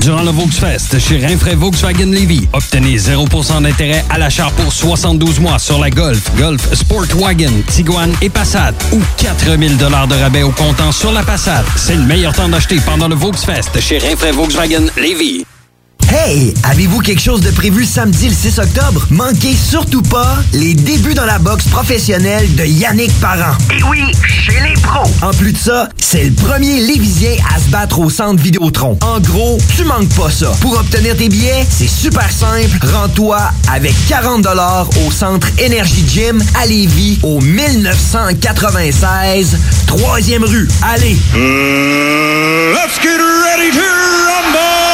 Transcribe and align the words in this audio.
Durant 0.06 0.23
le 0.23 0.30
Volksfest 0.30 1.01
chez 1.01 1.19
Rinfraie 1.19 1.56
Volkswagen 1.56 2.12
Levy, 2.12 2.47
obtenez 2.52 2.97
0% 2.97 3.60
d'intérêt 3.60 4.05
à 4.09 4.19
l'achat 4.19 4.52
pour 4.56 4.73
72 4.73 5.41
mois 5.41 5.59
sur 5.59 5.80
la 5.80 5.91
Golf, 5.91 6.30
Golf 6.37 6.73
Sportwagen, 6.74 7.51
Tiguan 7.66 8.12
et 8.23 8.30
Passat 8.30 8.73
ou 8.92 9.00
4000 9.16 9.77
de 9.77 9.84
rabais 10.23 10.45
au 10.45 10.52
comptant 10.52 10.92
sur 10.92 11.11
la 11.11 11.24
Passat. 11.24 11.64
C'est 11.74 11.97
le 11.97 12.02
meilleur 12.02 12.33
temps 12.33 12.48
d'acheter 12.48 12.77
pendant 12.87 13.09
le 13.09 13.16
Volksfest 13.16 13.80
chez 13.80 13.98
Rinfraie 13.98 14.30
Volkswagen 14.30 14.87
Levy. 14.97 15.45
Hey, 16.09 16.55
avez-vous 16.62 17.01
quelque 17.01 17.20
chose 17.20 17.41
de 17.41 17.51
prévu 17.51 17.84
samedi 17.84 18.28
le 18.28 18.34
6 18.34 18.60
octobre? 18.60 19.05
Manquez 19.10 19.55
surtout 19.55 20.02
pas 20.02 20.37
les 20.52 20.73
débuts 20.74 21.14
dans 21.14 21.24
la 21.24 21.41
boxe 21.41 21.66
professionnelle 21.66 22.55
de 22.55 22.64
Yannick 22.64 23.11
Parent. 23.20 23.56
Et 23.77 23.83
oui, 23.83 24.05
chez 24.25 24.61
les 24.61 24.75
pros. 24.81 25.11
En 25.22 25.33
plus 25.33 25.53
de 25.53 25.58
ça, 25.58 25.89
c'est 25.97 26.22
le 26.25 26.31
premier 26.33 26.78
Lévisien 26.81 27.33
à 27.53 27.58
se 27.58 27.69
battre 27.70 27.98
au 27.98 28.08
centre 28.08 28.41
Vidéotron. 28.41 28.97
En 29.03 29.19
gros, 29.19 29.58
tu 29.77 29.83
manques 29.84 30.14
pas 30.14 30.31
ça. 30.31 30.53
Pour 30.61 30.78
obtenir 30.78 31.16
tes 31.16 31.28
billets, 31.28 31.66
c'est 31.69 31.89
super 31.89 32.31
simple. 32.31 32.78
Rends-toi 32.83 33.38
avec 33.72 33.92
40 34.09 34.47
au 35.05 35.11
centre 35.11 35.48
Énergie 35.59 36.05
Gym 36.06 36.41
à 36.62 36.66
Lévis 36.66 37.19
au 37.25 37.41
1996 37.41 39.59
3e 39.88 40.44
rue. 40.44 40.69
Allez! 40.83 41.16
let's 42.72 42.97
get 43.03 43.19
ready 43.19 43.72
to 43.72 43.81
rumble! 43.81 44.86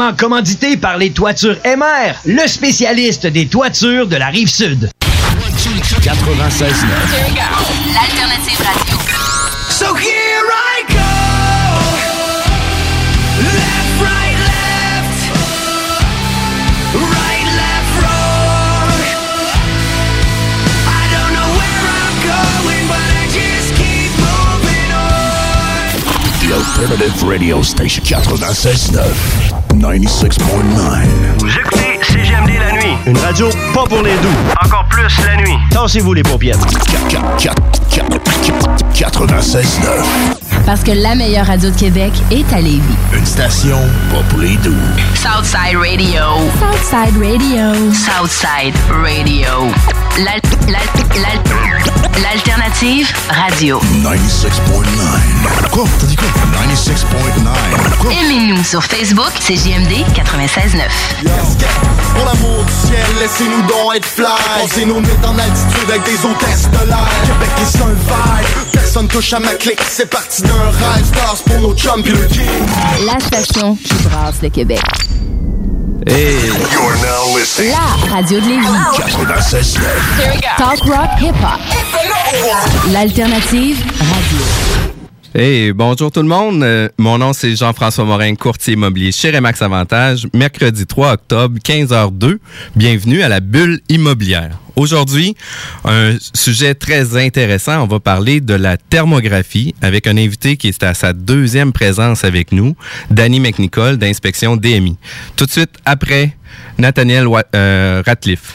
Fièrement 0.00 0.16
commandité 0.16 0.78
par 0.78 0.96
les 0.96 1.10
toitures 1.10 1.58
MR, 1.62 2.14
le 2.24 2.46
spécialiste 2.48 3.26
des 3.26 3.48
toitures 3.48 4.06
de 4.06 4.16
la 4.16 4.28
rive 4.28 4.48
sud. 4.48 4.88
96.9. 5.04 5.20
L'alternative 7.92 8.62
radio. 8.64 8.96
So 9.68 9.94
here 9.94 10.46
I 10.48 10.84
go. 10.88 11.12
Left, 13.44 14.00
right, 14.00 14.38
left. 14.48 15.20
Right, 16.94 17.48
left, 17.60 17.92
wrong. 18.00 18.88
I 20.88 21.04
don't 21.12 21.32
know 21.36 21.50
where 21.60 21.84
I'm 22.00 22.16
going, 22.24 22.88
but 22.88 23.04
I 23.20 23.28
just 23.28 23.76
keep 23.76 24.10
moving 24.16 24.90
on. 24.96 25.92
The 26.40 26.54
Alternative 26.56 27.22
Radio 27.22 27.60
Station 27.60 28.02
96.9. 28.02 29.49
96.9. 29.78 30.40
Vous 31.38 31.48
écoutez 31.48 31.98
CGMD 32.02 32.50
la 32.58 32.72
nuit. 32.72 32.96
Une 33.06 33.16
radio 33.18 33.48
pas 33.72 33.84
pour 33.84 34.02
les 34.02 34.16
doux. 34.16 34.28
Encore 34.64 34.84
plus 34.90 35.08
la 35.24 35.36
nuit. 35.36 35.56
Tassez-vous 35.70 36.12
les 36.12 36.22
paupières. 36.22 36.56
96.9. 38.94 39.64
Parce 40.66 40.82
que 40.82 40.90
la 40.90 41.14
meilleure 41.14 41.46
radio 41.46 41.70
de 41.70 41.76
Québec 41.76 42.12
est 42.30 42.52
à 42.52 42.60
Lévis. 42.60 42.82
Une 43.12 43.24
station 43.26 43.78
pas 44.10 44.22
pour 44.28 44.40
les 44.40 44.56
doux. 44.56 44.74
Southside 45.14 45.76
Radio. 45.78 46.22
Southside 46.58 47.16
Radio. 47.16 47.92
Southside 47.92 48.74
Radio. 49.02 49.72
L'al- 50.18 50.40
l'al- 50.68 51.22
l'al- 51.22 51.40
L'alternative 52.22 53.08
radio. 53.30 53.80
96.9. 54.02 55.70
Quoi? 55.70 55.84
T'as 55.98 56.06
dit 56.06 56.16
quoi? 56.16 56.26
96.9. 56.52 57.98
Quoi? 58.00 58.12
Aimez-nous 58.12 58.62
sur 58.64 58.82
Facebook, 58.84 59.30
c'est 59.40 59.54
JMD 59.56 60.04
96.9. 60.14 60.90
Pour 62.14 62.24
l'amour 62.26 62.64
du 62.64 62.72
ciel, 62.88 63.06
laissez-nous 63.20 63.62
donc 63.62 63.94
être 63.96 64.04
fly 64.04 64.84
nos 64.86 65.00
nuits 65.00 65.08
en 65.24 65.38
altitude 65.38 65.88
avec 65.88 66.02
des 66.04 66.18
hôtesses 66.26 66.68
de 66.70 66.86
l'air 66.88 67.08
Québec 67.24 67.50
est 67.62 67.82
un 67.82 67.92
vibe, 67.94 68.70
personne 68.72 69.08
touche 69.08 69.32
à 69.32 69.40
ma 69.40 69.54
clique 69.54 69.80
C'est 69.88 70.10
parti 70.10 70.42
d'un 70.42 70.48
rêve, 70.52 71.04
stars 71.06 71.36
pour 71.46 71.60
nos 71.60 71.74
chums 71.74 72.02
pis 72.02 72.10
le 72.10 72.26
king 72.26 72.44
La 73.06 73.18
station 73.20 73.76
qui 73.76 73.94
brasse 74.04 74.36
le 74.42 74.48
Québec. 74.50 74.80
Hey. 76.06 76.46
You're 76.72 76.96
now 77.02 77.36
listening. 77.36 77.72
La 77.72 78.14
radio 78.14 78.40
de 78.40 78.46
Lévis. 78.46 78.66
96.9. 78.96 80.56
Talk 80.56 80.78
rock 80.86 81.10
hip-hop. 81.20 81.60
L'alternative 82.92 83.76
radio. 83.98 84.38
Hey, 85.34 85.72
bonjour 85.72 86.10
tout 86.10 86.22
le 86.22 86.28
monde. 86.28 86.62
Euh, 86.62 86.88
mon 86.98 87.18
nom 87.18 87.32
c'est 87.34 87.54
Jean-François 87.54 88.04
Morin, 88.04 88.34
courtier 88.34 88.74
immobilier 88.74 89.12
chez 89.12 89.30
Remax 89.30 89.60
Avantage. 89.60 90.26
Mercredi 90.34 90.86
3 90.86 91.12
octobre, 91.12 91.58
15h02. 91.62 92.38
Bienvenue 92.76 93.22
à 93.22 93.28
la 93.28 93.40
bulle 93.40 93.80
immobilière. 93.90 94.58
Aujourd'hui, 94.80 95.36
un 95.84 96.16
sujet 96.32 96.74
très 96.74 97.14
intéressant. 97.14 97.82
On 97.82 97.86
va 97.86 98.00
parler 98.00 98.40
de 98.40 98.54
la 98.54 98.78
thermographie 98.78 99.74
avec 99.82 100.06
un 100.06 100.16
invité 100.16 100.56
qui 100.56 100.68
est 100.68 100.82
à 100.82 100.94
sa 100.94 101.12
deuxième 101.12 101.70
présence 101.70 102.24
avec 102.24 102.50
nous, 102.50 102.74
Danny 103.10 103.40
McNicol 103.40 103.98
d'Inspection 103.98 104.56
DMI. 104.56 104.96
Tout 105.36 105.44
de 105.44 105.50
suite 105.50 105.76
après, 105.84 106.34
Nathaniel 106.78 107.26
euh, 107.54 108.02
Ratliff. 108.06 108.54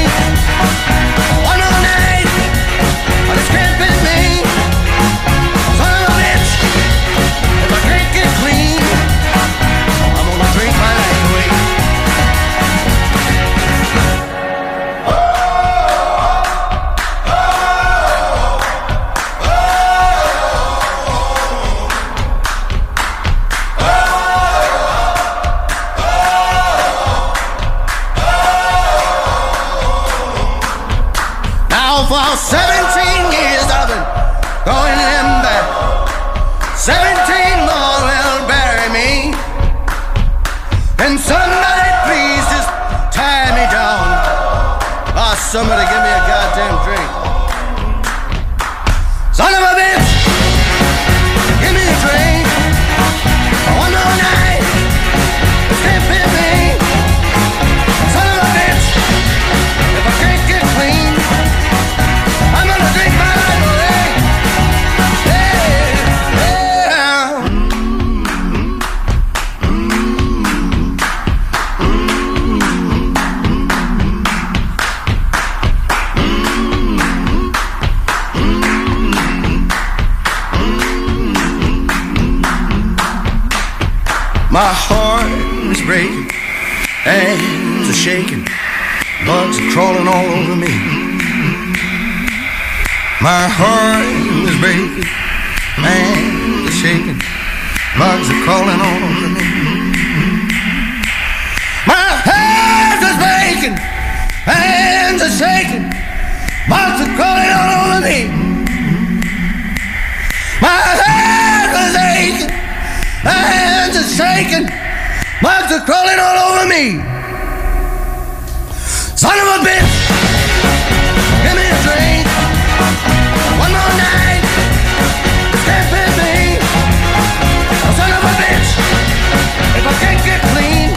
some 45.51 45.69
of 45.69 45.90
My 84.51 84.67
heart 84.67 85.31
is 85.71 85.79
breaking, 85.87 86.27
hands 87.07 87.87
are 87.87 87.95
shaking, 87.95 88.43
bugs 89.23 89.55
are 89.55 89.69
crawling 89.71 90.11
all 90.11 90.27
over 90.27 90.59
me. 90.59 90.67
My 93.23 93.47
heart 93.47 94.03
is 94.43 94.51
breaking, 94.59 95.07
hands 95.79 96.67
are 96.67 96.77
shaking, 96.83 97.23
bugs 97.95 98.27
are 98.27 98.41
crawling 98.43 98.75
all 98.75 99.01
over 99.07 99.31
me. 99.39 99.47
My 101.87 102.11
hands 102.27 103.07
are 103.07 103.17
breaking, 103.23 103.79
hands 104.51 105.23
are 105.23 105.31
shaking, 105.31 105.87
bugs 106.67 106.99
are 106.99 107.13
crawling 107.15 107.55
all 107.55 107.71
over 107.87 108.03
me. 108.03 108.27
My 110.59 110.75
hands 110.75 111.71
are 111.71 111.91
shaking. 111.95 112.51
Hands 113.21 113.80
shaking. 114.03 114.65
Bugs 115.41 115.71
are 115.71 115.85
crawling 115.85 116.19
all 116.19 116.37
over 116.49 116.65
me. 116.67 117.01
Son 119.15 119.37
of 119.37 119.47
a 119.47 119.59
bitch. 119.65 119.91
Give 121.43 121.55
me 121.57 121.65
a 121.65 121.77
drink. 121.85 122.25
One 123.61 123.71
more 123.71 123.93
night. 123.97 124.41
Me. 126.17 126.57
Oh, 126.59 127.93
son 127.97 128.11
of 128.11 128.21
a 128.21 128.33
bitch. 128.41 128.69
If 129.77 129.83
I 129.85 129.93
can't 130.01 130.21
get 130.25 130.41
clean, 130.53 130.89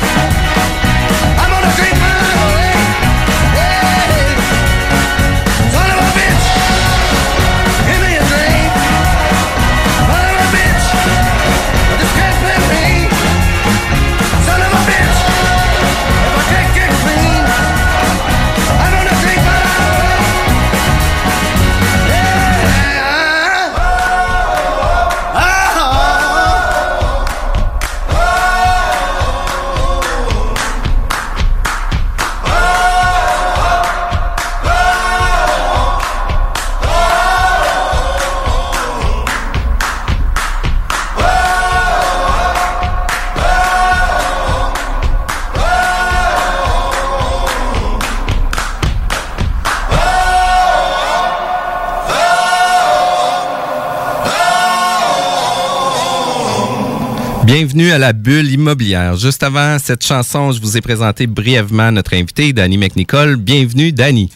Bienvenue 57.56 57.92
à 57.92 57.98
la 57.98 58.12
bulle 58.12 58.50
immobilière. 58.50 59.16
Juste 59.16 59.44
avant 59.44 59.78
cette 59.78 60.04
chanson, 60.04 60.50
je 60.50 60.60
vous 60.60 60.76
ai 60.76 60.80
présenté 60.80 61.28
brièvement 61.28 61.92
notre 61.92 62.14
invité, 62.14 62.52
Danny 62.52 62.76
McNicol. 62.76 63.36
Bienvenue, 63.36 63.92
Danny. 63.92 64.28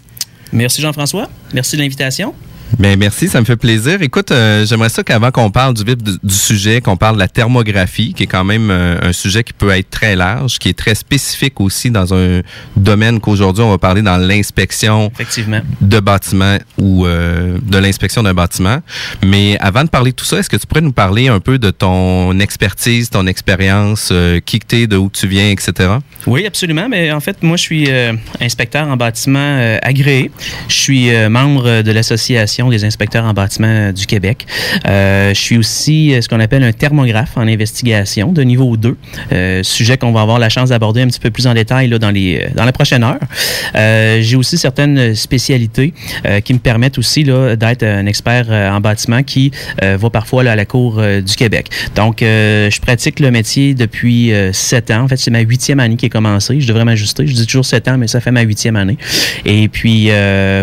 Merci 0.53 0.81
Jean-François. 0.83 1.29
Merci 1.53 1.75
de 1.75 1.83
l'invitation. 1.83 2.33
Bien, 2.77 2.97
merci, 2.97 3.29
ça 3.29 3.41
me 3.41 3.47
fait 3.47 3.57
plaisir. 3.57 4.03
Écoute, 4.03 4.31
euh, 4.31 4.65
j'aimerais 4.67 4.91
ça 4.91 5.03
qu'avant 5.03 5.31
qu'on 5.31 5.51
parle 5.51 5.75
du 5.75 5.83
vif 5.85 5.97
du, 5.97 6.13
du 6.23 6.35
sujet, 6.35 6.81
qu'on 6.81 6.97
parle 6.97 7.15
de 7.15 7.21
la 7.21 7.27
thermographie, 7.27 8.13
qui 8.13 8.25
est 8.25 8.27
quand 8.27 8.45
même 8.45 8.71
euh, 8.71 8.99
un 9.03 9.13
sujet 9.13 9.43
qui 9.43 9.53
peut 9.53 9.71
être 9.71 9.89
très 9.89 10.15
large, 10.15 10.59
qui 10.59 10.69
est 10.69 10.79
très 10.79 10.95
spécifique 10.95 11.61
aussi 11.61 11.91
dans 11.91 12.13
un 12.15 12.43
domaine 12.77 13.21
qu'aujourd'hui 13.21 13.65
on 13.65 13.71
va 13.71 13.79
parler 13.79 14.03
dans 14.03 14.19
l'inspection 14.19 15.11
de 15.81 16.01
bâtiments 16.01 16.59
ou 16.77 17.07
euh, 17.07 17.59
de 17.63 17.79
l'inspection 17.79 18.23
d'un 18.23 18.35
bâtiment. 18.35 18.81
Mais 19.25 19.57
avant 19.61 19.85
de 19.85 19.89
parler 19.89 20.11
de 20.11 20.17
tout 20.17 20.27
ça, 20.27 20.39
est-ce 20.39 20.51
que 20.51 20.57
tu 20.57 20.67
pourrais 20.67 20.83
nous 20.83 20.93
parler 20.93 21.29
un 21.29 21.41
peu 21.41 21.59
de 21.59 21.71
ton 21.71 22.39
expertise, 22.39 23.09
ton 23.09 23.27
expérience, 23.27 24.13
qui 24.45 24.59
que 24.59 24.67
t'es, 24.67 24.87
de 24.87 24.97
où 24.97 25.11
tu 25.11 25.27
viens, 25.27 25.51
etc. 25.51 25.91
Oui, 26.27 26.47
absolument. 26.47 26.89
Mais 26.89 27.11
en 27.13 27.21
fait, 27.21 27.43
moi, 27.43 27.57
je 27.57 27.63
suis 27.63 27.89
inspecteur 28.41 28.87
en 28.87 28.97
bâtiment 28.97 29.79
agréé. 29.83 30.31
Je 30.69 30.75
suis 30.75 31.29
membre 31.29 31.83
de 31.83 31.93
l'Association 31.93 32.58
des 32.67 32.85
inspecteurs 32.85 33.25
en 33.25 33.33
bâtiment 33.33 33.69
euh, 33.69 33.93
du 33.93 34.07
Québec. 34.07 34.47
Euh, 34.87 35.33
je 35.35 35.41
suis 35.41 35.57
aussi 35.57 36.13
euh, 36.13 36.21
ce 36.21 36.29
qu'on 36.29 36.41
appelle 36.41 36.65
un 36.65 36.73
thermographe 36.73 37.37
en 37.37 37.47
investigation 37.47 38.33
de 38.33 38.43
niveau 38.43 38.77
2, 38.77 38.97
euh, 39.33 39.63
sujet 39.63 39.97
qu'on 39.97 40.13
va 40.13 40.23
avoir 40.23 40.39
la 40.39 40.49
chance 40.49 40.71
d'aborder 40.71 41.03
un 41.03 41.07
petit 41.07 41.21
peu 41.21 41.31
plus 41.31 41.47
en 41.47 41.55
détail 41.55 41.89
là, 41.89 41.99
dans, 41.99 42.11
les, 42.11 42.49
dans 42.55 42.65
la 42.65 42.73
prochaine 42.73 43.05
heure. 43.05 43.19
J'ai 44.21 44.37
aussi 44.37 44.59
certaines 44.59 45.15
spécialités 45.15 45.93
qui 46.45 46.55
me 46.55 46.59
permettent 46.59 46.99
aussi 46.99 47.25
d'être 47.25 47.83
un 47.83 48.07
expert 48.07 48.51
en 48.51 48.81
bâtiment 48.81 49.23
qui 49.23 49.53
va 49.81 50.11
parfois 50.11 50.43
là, 50.43 50.53
à 50.53 50.57
la 50.57 50.65
Cour 50.65 51.01
du 51.01 51.37
Québec. 51.37 51.69
Donc, 51.95 52.19
je 52.21 52.81
pratique 52.81 53.21
le 53.21 53.31
métier 53.31 53.75
depuis 53.75 54.33
sept 54.53 54.91
ans. 54.91 55.03
En 55.03 55.09
fait, 55.09 55.17
c'est 55.17 55.31
ma 55.31 55.41
huitième 55.41 55.81
année 55.81 55.97
qui 55.97 56.07
est 56.07 56.11
commencée. 56.11 56.61
Je 56.61 56.67
devrais 56.67 56.85
m'ajuster. 56.85 57.27
Je 57.27 57.35
dis 57.35 57.47
toujours 57.47 57.67
sept 57.67 57.87
ans, 57.89 57.99
mais 57.99 58.09
ça 58.09 58.21
fait 58.21 58.31
ma 58.31 58.43
huitième 58.43 58.77
année. 58.77 58.97
Et 59.45 59.69
puis, 59.69 60.11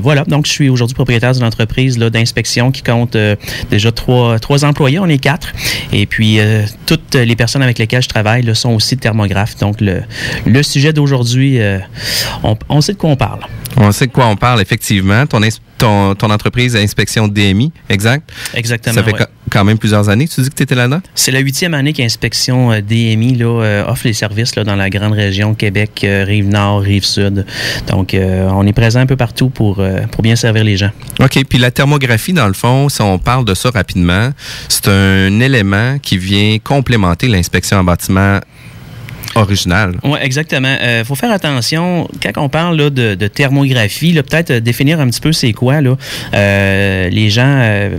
voilà. 0.01 0.23
Donc, 0.27 0.45
je 0.47 0.51
suis 0.51 0.69
aujourd'hui 0.69 0.95
propriétaire 0.95 1.33
d'une 1.33 1.43
entreprise 1.43 1.84
là, 1.97 2.09
d'inspection 2.09 2.71
qui 2.71 2.83
compte 2.83 3.15
euh, 3.15 3.35
déjà 3.69 3.91
trois, 3.91 4.39
trois 4.39 4.65
employés. 4.65 4.99
On 4.99 5.07
est 5.07 5.17
quatre. 5.17 5.51
Et 5.91 6.05
puis, 6.05 6.39
euh, 6.39 6.63
toutes 6.85 7.15
les 7.15 7.35
personnes 7.35 7.63
avec 7.63 7.77
lesquelles 7.77 8.03
je 8.03 8.09
travaille 8.09 8.43
là, 8.43 8.53
sont 8.53 8.71
aussi 8.71 8.97
thermographes. 8.97 9.57
Donc, 9.57 9.81
le, 9.81 10.01
le 10.45 10.63
sujet 10.63 10.93
d'aujourd'hui, 10.93 11.61
euh, 11.61 11.79
on, 12.43 12.57
on 12.69 12.81
sait 12.81 12.93
de 12.93 12.97
quoi 12.97 13.09
on 13.09 13.15
parle. 13.15 13.41
On 13.77 13.91
sait 13.91 14.07
de 14.07 14.11
quoi 14.11 14.27
on 14.27 14.35
parle, 14.35 14.61
effectivement. 14.61 15.25
Ton, 15.27 15.41
ton, 15.77 16.15
ton 16.15 16.29
entreprise 16.31 16.75
Inspection 16.75 17.27
DMI, 17.27 17.71
exact? 17.89 18.31
Exactement. 18.53 18.95
Ça 18.95 19.03
fait 19.03 19.13
ouais. 19.13 19.25
Ca- 19.55 19.59
quand 19.59 19.63
même 19.65 19.77
plusieurs 19.77 20.09
années 20.09 20.27
que 20.27 20.33
tu 20.33 20.41
dis 20.41 20.49
que 20.49 20.55
tu 20.55 20.63
étais 20.63 20.75
là-dedans? 20.75 21.01
C'est 21.15 21.31
la 21.31 21.39
huitième 21.39 21.73
année 21.73 21.93
qu'Inspection 21.93 22.71
euh, 22.71 22.81
DMI 22.81 23.35
là, 23.35 23.45
euh, 23.63 23.85
offre 23.87 24.05
les 24.05 24.13
services 24.13 24.55
là, 24.55 24.63
dans 24.63 24.75
la 24.75 24.89
grande 24.89 25.13
région 25.13 25.53
Québec, 25.55 26.01
euh, 26.03 26.23
Rive-Nord, 26.27 26.81
Rive-Sud. 26.81 27.45
Donc, 27.87 28.13
euh, 28.13 28.47
on 28.51 28.65
est 28.67 28.73
présent 28.73 28.99
un 28.99 29.05
peu 29.05 29.15
partout 29.15 29.49
pour, 29.49 29.81
pour 30.11 30.21
bien 30.21 30.35
servir 30.35 30.63
les 30.63 30.77
gens. 30.77 30.91
OK. 31.19 31.39
Puis 31.49 31.57
la 31.59 31.71
thermographie, 31.71 32.33
dans 32.33 32.47
le 32.47 32.53
fond, 32.53 32.89
si 32.89 33.01
on 33.01 33.17
parle 33.19 33.45
de 33.45 33.53
ça 33.53 33.69
rapidement, 33.69 34.29
c'est 34.69 34.87
un 34.87 35.39
élément 35.39 35.97
qui 35.99 36.17
vient 36.17 36.57
complémenter 36.63 37.27
l'inspection 37.27 37.77
en 37.77 37.83
bâtiment 37.83 38.39
original. 39.35 39.95
Oui, 40.03 40.17
exactement. 40.21 40.75
Il 40.81 41.05
faut 41.05 41.15
faire 41.15 41.31
attention, 41.31 42.07
quand 42.21 42.41
on 42.41 42.49
parle 42.49 42.77
là, 42.77 42.89
de, 42.89 43.15
de 43.15 43.27
thermographie, 43.27 44.13
peut-être 44.13 44.51
euh, 44.51 44.59
définir 44.59 44.99
un 44.99 45.07
petit 45.07 45.21
peu 45.21 45.31
c'est 45.31 45.53
quoi. 45.53 45.81
Là. 45.81 45.97
Euh, 46.33 47.09
les 47.09 47.29
gens 47.29 47.43
euh, 47.45 47.97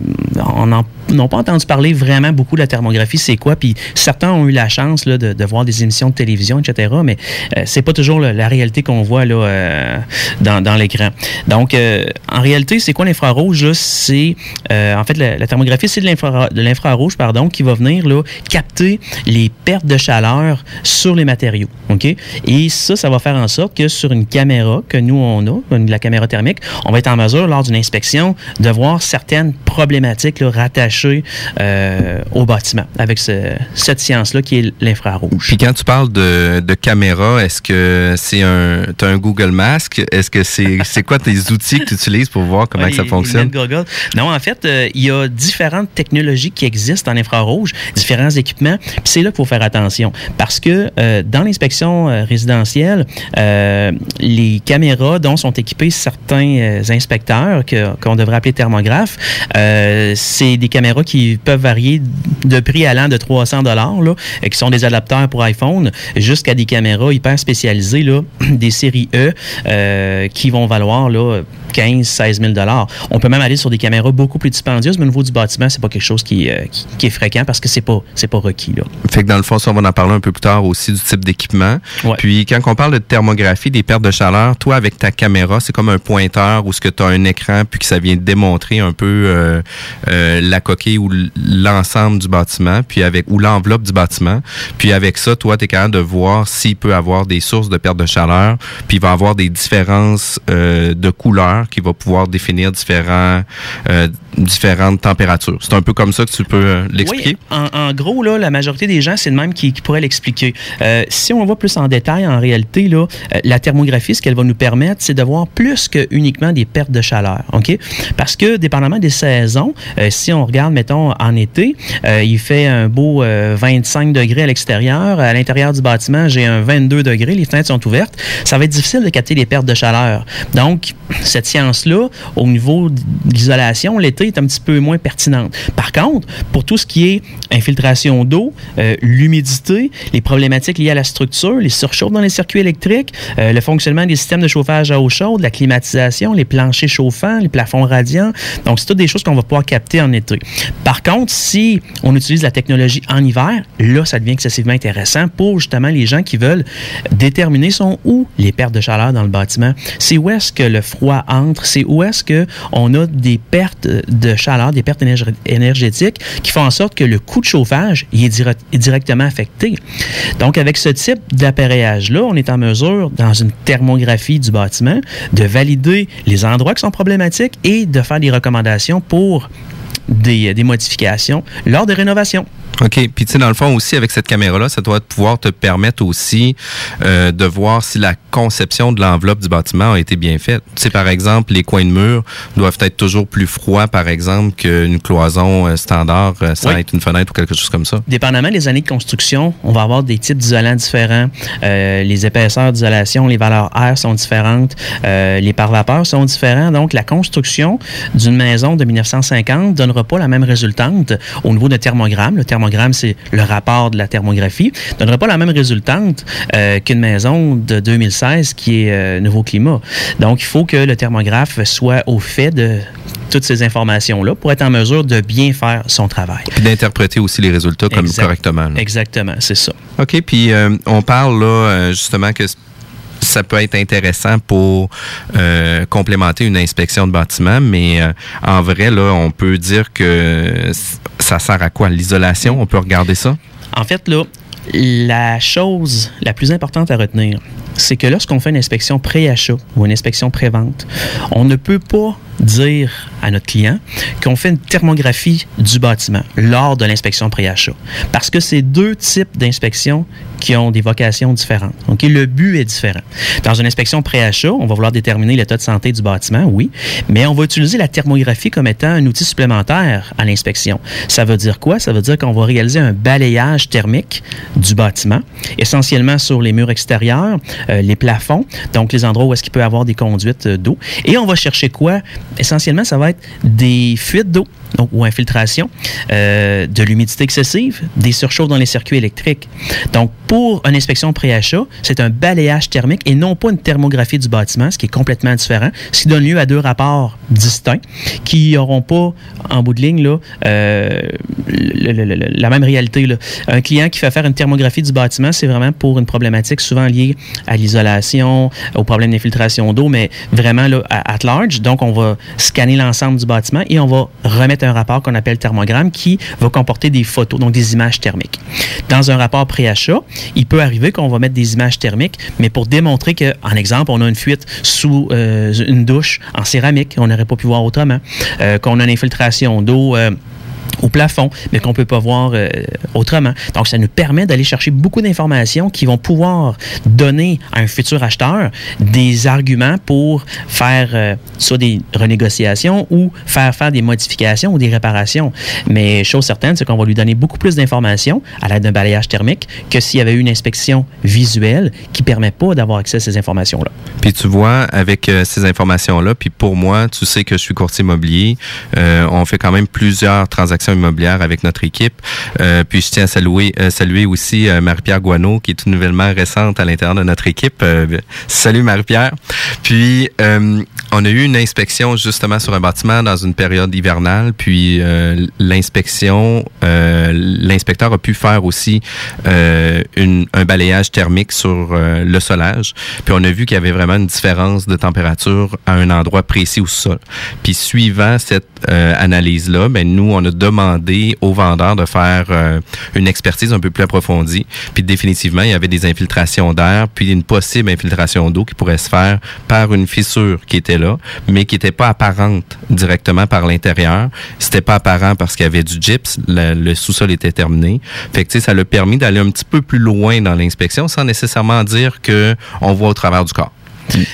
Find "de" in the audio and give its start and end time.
2.57-2.61, 5.19-5.33, 5.33-5.45, 6.11-6.15, 16.01-16.61, 19.87-19.97, 28.61-28.71, 36.13-36.61, 36.61-36.75, 62.45-62.61, 63.09-63.17, 82.93-82.99, 84.03-84.11, 95.95-96.01, 97.69-97.77, 97.97-98.07, 100.95-101.11, 115.15-115.23, 116.91-117.01, 129.05-129.09, 129.67-129.75, 132.89-133.01, 144.41-144.49, 158.75-158.81, 163.87-164.35, 167.41-167.47, 175.33-175.45, 177.87-178.03, 181.87-181.93, 187.33-187.45, 188.93-189.01, 191.87-191.91, 198.83-198.89, 208.77-208.85, 211.71-211.77, 213.91-213.99, 217.57-217.81, 222.51-222.79, 225.05-225.21, 237.07-237.13, 256.77-256.85, 265.57-265.63, 286.67-286.83, 299.75-299.81, 366.95-367.03, 384.67-384.77, 391.77-391.85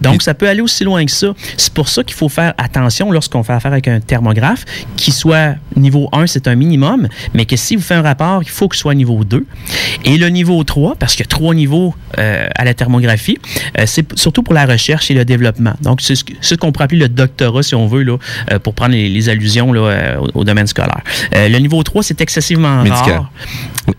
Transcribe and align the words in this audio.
Donc, 0.00 0.22
ça 0.22 0.34
peut 0.34 0.48
aller 0.48 0.60
aussi 0.60 0.84
loin 0.84 1.04
que 1.04 1.10
ça. 1.10 1.28
C'est 1.56 1.72
pour 1.72 1.88
ça 1.88 2.02
qu'il 2.04 2.14
faut 2.14 2.28
faire 2.28 2.54
attention 2.58 3.10
lorsqu'on 3.10 3.42
fait 3.42 3.52
affaire 3.52 3.72
avec 3.72 3.88
un 3.88 4.00
thermographe, 4.00 4.64
qui 4.96 5.12
soit 5.12 5.54
niveau 5.76 6.08
1, 6.12 6.26
c'est 6.26 6.48
un 6.48 6.54
minimum, 6.54 7.08
mais 7.34 7.44
que 7.44 7.56
si 7.56 7.76
vous 7.76 7.82
faites 7.82 7.98
un 7.98 8.02
rapport, 8.02 8.42
il 8.42 8.48
faut 8.48 8.68
que 8.68 8.76
ce 8.76 8.82
soit 8.82 8.94
niveau 8.94 9.24
2. 9.24 9.46
Et 10.04 10.18
le 10.18 10.28
niveau 10.28 10.62
3, 10.64 10.96
parce 10.96 11.14
qu'il 11.14 11.24
y 11.24 11.28
a 11.28 11.28
trois 11.28 11.54
niveaux 11.54 11.94
euh, 12.18 12.46
à 12.54 12.64
la 12.64 12.74
thermographie, 12.74 13.38
euh, 13.78 13.84
c'est 13.86 14.18
surtout 14.18 14.42
pour 14.42 14.54
la 14.54 14.66
recherche 14.66 15.10
et 15.10 15.14
le 15.14 15.24
développement. 15.24 15.74
Donc, 15.82 16.00
c'est 16.00 16.14
ce 16.16 16.54
qu'on 16.54 16.72
pourrait 16.72 16.84
appeler 16.84 17.00
le 17.00 17.08
doctorat, 17.08 17.62
si 17.62 17.74
on 17.74 17.86
veut, 17.86 18.02
là, 18.02 18.16
euh, 18.52 18.58
pour 18.58 18.74
prendre 18.74 18.92
les, 18.92 19.08
les 19.08 19.28
allusions 19.28 19.72
là, 19.72 20.18
au, 20.20 20.40
au 20.40 20.44
domaine 20.44 20.66
scolaire. 20.66 21.02
Le 21.32 21.58
niveau 21.58 21.82
3, 21.82 22.02
c'est 22.02 22.20
excessivement 22.20 22.82
Médical. 22.82 23.12
rare. 23.12 23.30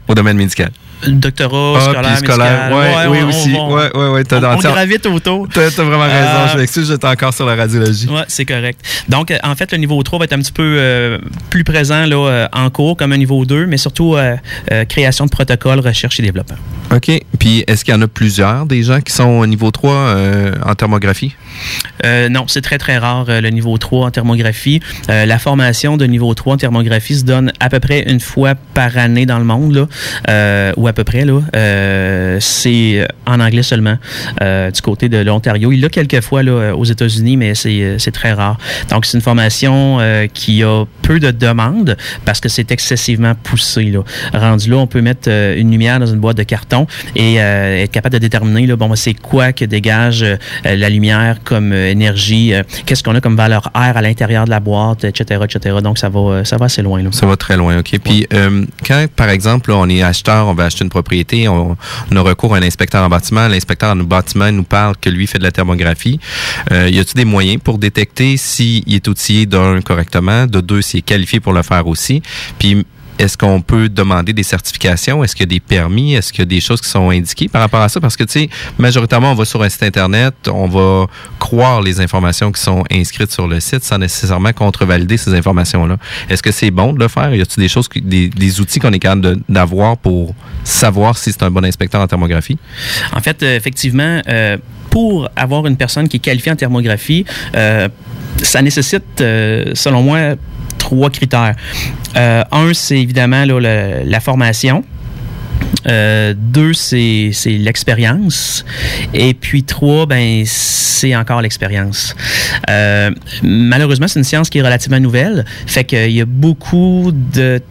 Au 0.08 0.16
domaine 0.16 0.38
médical. 0.38 0.70
Doctorat, 1.08 1.78
Ah, 1.78 1.82
scolaire, 1.82 2.02
puis 2.18 2.28
scolaire. 2.28 2.70
médical. 2.70 2.74
Ouais, 2.74 3.08
oui, 3.10 3.18
on- 3.24 3.28
aussi. 3.30 3.54
on- 3.58 3.74
Ouais, 3.74 3.90
ouais, 3.96 4.08
ouais, 4.10 4.24
t'as 4.24 4.40
on, 4.42 4.58
on 4.58 4.60
gravite 4.60 5.06
autour. 5.06 5.48
T'as 5.54 5.70
t'as 5.72 5.84
vraiment 5.84 6.04
raison. 6.04 6.16
Euh, 6.18 6.48
Je 6.54 6.58
m'excuse, 6.58 6.88
j'étais 6.90 7.08
encore 7.08 7.34
sur 7.34 7.46
la 7.46 7.56
radiologie. 7.56 8.08
Oui, 8.10 8.20
c'est 8.28 8.46
correct. 8.46 8.80
Donc, 9.08 9.32
euh, 9.32 9.38
en 9.44 9.56
fait, 9.56 9.72
le 9.72 9.78
niveau 9.78 10.02
3 10.04 10.20
va 10.20 10.26
être 10.26 10.34
un 10.34 10.40
petit 10.40 10.52
peu 10.52 10.64
euh, 10.78 11.18
plus 11.50 11.64
présent 11.64 12.06
là, 12.06 12.16
euh, 12.28 12.48
en 12.54 12.70
cours 12.70 12.98
comme 12.98 13.14
un 13.14 13.18
niveau 13.18 13.46
2, 13.46 13.66
mais 13.66 13.78
surtout 13.78 14.16
euh, 14.16 14.36
euh, 14.72 14.86
création 14.86 15.26
de 15.26 15.30
protocoles, 15.30 15.80
recherche 15.80 16.20
et 16.20 16.24
développement. 16.24 16.58
OK. 16.94 17.12
Puis 17.40 17.64
est-ce 17.68 17.86
qu'il 17.86 17.94
y 17.94 17.98
en 17.98 18.02
a 18.02 18.08
plusieurs 18.08 18.66
des 18.66 18.84
gens 18.84 19.00
qui 19.00 19.14
sont 19.14 19.24
au 19.30 19.46
niveau 19.46 19.72
3 19.72 19.94
euh, 19.94 20.52
en 20.66 20.76
thermographie? 20.76 21.34
Euh, 22.06 22.30
non, 22.30 22.45
c'est 22.48 22.62
très, 22.62 22.78
très 22.78 22.98
rare 22.98 23.26
euh, 23.30 23.41
le 23.41 23.50
niveau 23.50 23.78
3 23.78 24.08
en 24.08 24.12
thermographie. 24.12 24.80
Euh, 25.10 25.26
la 25.26 25.39
formation 25.39 25.98
de 25.98 26.06
niveau 26.06 26.34
3 26.34 26.54
en 26.56 26.58
thermographie 26.58 27.15
se 27.15 27.26
donne 27.26 27.52
à 27.60 27.69
peu 27.69 27.80
près 27.80 28.10
une 28.10 28.19
fois 28.19 28.56
par 28.74 28.98
année 28.98 29.26
dans 29.26 29.39
le 29.39 29.45
monde, 29.45 29.76
là, 29.76 29.88
euh, 30.30 30.74
ou 30.78 30.88
à 30.88 30.93
peu 30.93 31.04
près. 31.04 31.26
là. 31.26 31.41
Euh, 31.56 32.38
c'est 32.39 33.08
en 33.26 33.39
anglais 33.39 33.63
seulement, 33.63 33.98
du 34.41 34.82
côté 34.82 35.10
de 35.10 35.17
l'Ontario. 35.17 35.72
Il 35.72 35.82
l'a 35.82 35.89
quelques 35.89 36.22
fois 36.22 36.43
là, 36.43 36.76
aux 36.76 36.86
États-Unis, 36.86 37.38
mais 37.38 37.56
c'est 37.56 38.12
très 38.12 38.34
rare. 38.34 38.58
Donc, 38.89 39.06
c'est 39.06 39.17
une 39.17 39.24
formation 39.24 40.00
qui 40.34 40.63
a 40.63 40.86
peu 41.02 41.19
de 41.19 41.32
demandes 41.32 41.98
parce 42.26 42.39
que 42.39 42.50
c'est 42.50 42.72
excessivement 42.72 43.34
poussé. 43.36 43.93
Rendu 44.34 44.69
là, 44.69 44.78
on 44.78 44.88
peut 44.88 45.02
mettre 45.02 45.30
une 45.30 45.72
lumière 45.72 46.00
dans 46.00 46.06
une 46.06 46.19
boîte 46.19 46.38
de 46.38 46.43
carton, 46.43 46.88
et 47.15 47.36
être 47.36 47.91
capable 47.91 48.13
de 48.13 48.19
déterminer 48.19 48.67
là, 48.67 48.76
bon, 48.76 48.89
ben, 48.89 48.95
c'est 48.95 49.13
quoi 49.13 49.54
que 49.54 49.65
dégage 49.65 50.26
la 50.63 50.89
lumière 50.89 51.38
comme 51.50 51.74
euh, 51.74 51.90
énergie, 51.90 52.54
euh, 52.54 52.64
qu'est-ce 52.86 53.04
qu'on 53.04 53.16
a 53.16 53.22
comme 53.22 53.36
valeur 53.36 53.72
R 53.74 53.98
à 53.98 54.02
l'intérieur 54.02 54.46
de 54.46 54.52
la 54.52 54.60
boîte, 54.60 55.04
etc., 55.04 55.42
etc. 55.44 55.78
Donc, 55.84 55.98
ça 55.98 56.08
va, 56.08 56.20
euh, 56.20 56.44
ça 56.44 56.58
va 56.58 56.66
assez 56.66 56.84
loin. 56.84 57.02
Là. 57.02 57.10
Ça 57.12 57.26
va 57.26 57.36
très 57.36 57.58
loin, 57.58 57.80
OK. 57.80 57.98
Puis, 58.04 58.28
euh, 58.34 58.66
quand, 58.88 59.06
par 59.16 59.30
exemple, 59.30 59.72
là, 59.72 59.78
on 59.78 59.90
est 59.90 60.04
acheteur, 60.04 60.48
on 60.48 60.54
va 60.54 60.66
acheter 60.66 60.84
une 60.84 60.90
propriété, 60.90 61.48
on, 61.48 61.76
on 62.12 62.16
a 62.16 62.22
recours 62.22 62.54
à 62.54 62.60
un 62.60 62.64
inspecteur 62.64 63.04
en 63.04 63.10
bâtiment, 63.10 63.48
l'inspecteur 63.48 63.92
en 63.92 63.96
bâtiment 63.98 64.52
nous 64.52 64.64
parle 64.64 64.96
que 65.02 65.10
lui 65.10 65.26
fait 65.26 65.40
de 65.40 65.44
la 65.44 65.52
thermographie. 65.52 66.20
Euh, 66.72 66.88
y 66.90 67.00
a-t-il 67.00 67.16
des 67.16 67.26
moyens 67.26 67.60
pour 67.64 67.80
détecter 67.80 68.38
s'il 68.38 68.94
est 68.94 69.08
outillé 69.08 69.48
d'un 69.48 69.82
correctement, 69.82 70.46
de 70.46 70.62
deux, 70.62 70.82
s'il 70.82 71.00
est 71.00 71.04
qualifié 71.04 71.40
pour 71.40 71.54
le 71.54 71.64
faire 71.64 71.88
aussi? 71.88 72.22
Puis, 72.60 72.86
est-ce 73.20 73.38
qu'on 73.38 73.60
peut 73.62 73.90
demander 73.90 74.32
des 74.32 74.44
certifications? 74.44 75.24
Est-ce 75.24 75.36
qu'il 75.36 75.44
y 75.44 75.50
a 75.50 75.54
des 75.54 75.60
permis? 75.60 76.16
Est-ce 76.16 76.32
qu'il 76.32 76.40
y 76.40 76.44
a 76.44 76.46
des 76.46 76.62
choses 76.62 76.80
qui 76.80 76.88
sont 76.88 77.10
indiquées 77.10 77.50
par 77.50 77.62
rapport 77.62 77.82
à 77.82 77.90
ça? 77.90 78.00
Parce 78.00 78.16
que, 78.16 78.24
tu 78.24 78.32
sais, 78.32 78.50
majoritairement, 78.78 79.34
on 79.34 79.36
va 79.36 79.44
sur 79.44 79.62
un 79.62 79.68
site 79.68 79.84
Internet, 79.84 80.34
on 80.48 80.68
va 80.68 81.08
croire 81.38 81.82
les 81.82 82.00
informations 82.00 82.50
qui 82.54 82.62
sont 82.62 82.86
inscrites 82.90 83.32
sur 83.32 83.46
le 83.46 83.60
site 83.60 83.84
sans 83.84 83.98
nécessairement 83.98 84.54
contrevalider 84.54 85.18
ces 85.18 85.34
informations-là. 85.34 85.98
Est-ce 86.30 86.42
que 86.42 86.52
c'est 86.52 86.72
bon 86.72 86.94
de 86.94 87.00
le 87.00 87.10
faire? 87.10 87.36
Y 87.36 87.42
a-t-il 87.42 87.62
des 87.62 87.68
choses, 87.68 87.90
des, 87.94 88.62
outils 88.62 88.80
qu'on 88.80 88.94
est 88.94 89.00
capable 89.00 89.40
d'avoir 89.50 89.98
pour 89.98 90.34
savoir 90.64 91.18
si 91.18 91.34
c'est 91.34 91.44
un 91.44 91.52
bon 91.52 91.66
inspecteur 91.66 92.00
en 92.00 92.08
thermographie? 92.08 92.58
En 93.14 93.20
fait, 93.20 93.44
euh, 93.44 93.58
effectivement, 93.58 94.22
euh, 94.30 94.58
pour 94.90 95.28
avoir 95.36 95.68
une 95.68 95.76
personne 95.76 96.08
qui 96.08 96.18
est 96.18 96.22
qualifiée 96.22 96.54
en 96.54 96.56
thermographie, 96.56 97.26
euh, 97.54 97.90
ça 98.42 98.62
nécessite, 98.62 99.04
selon 99.18 100.02
moi, 100.02 100.36
trois 100.89 101.10
critères. 101.12 101.56
Euh, 102.15 102.43
un, 102.52 102.73
c'est 102.73 102.99
évidemment 102.99 103.45
la 103.45 104.19
formation. 104.19 104.84
Euh, 105.88 106.34
deux, 106.36 106.73
c'est 106.73 107.30
c'est 107.32 107.52
l'expérience. 107.52 108.65
Et 109.13 109.34
puis 109.34 109.63
trois, 109.63 110.06
ben 110.06 110.43
c'est 110.45 111.15
encore 111.15 111.41
l'expérience. 111.41 112.15
Euh, 112.69 113.12
malheureusement, 113.43 114.08
c'est 114.08 114.19
une 114.19 114.25
science 114.25 114.49
qui 114.49 114.58
est 114.58 114.62
relativement 114.62 114.99
nouvelle. 114.99 115.45
Fait 115.67 115.84
qu'il 115.84 116.12
y 116.12 116.21
a 116.21 116.25
beaucoup 116.25 117.12
de 117.13 117.62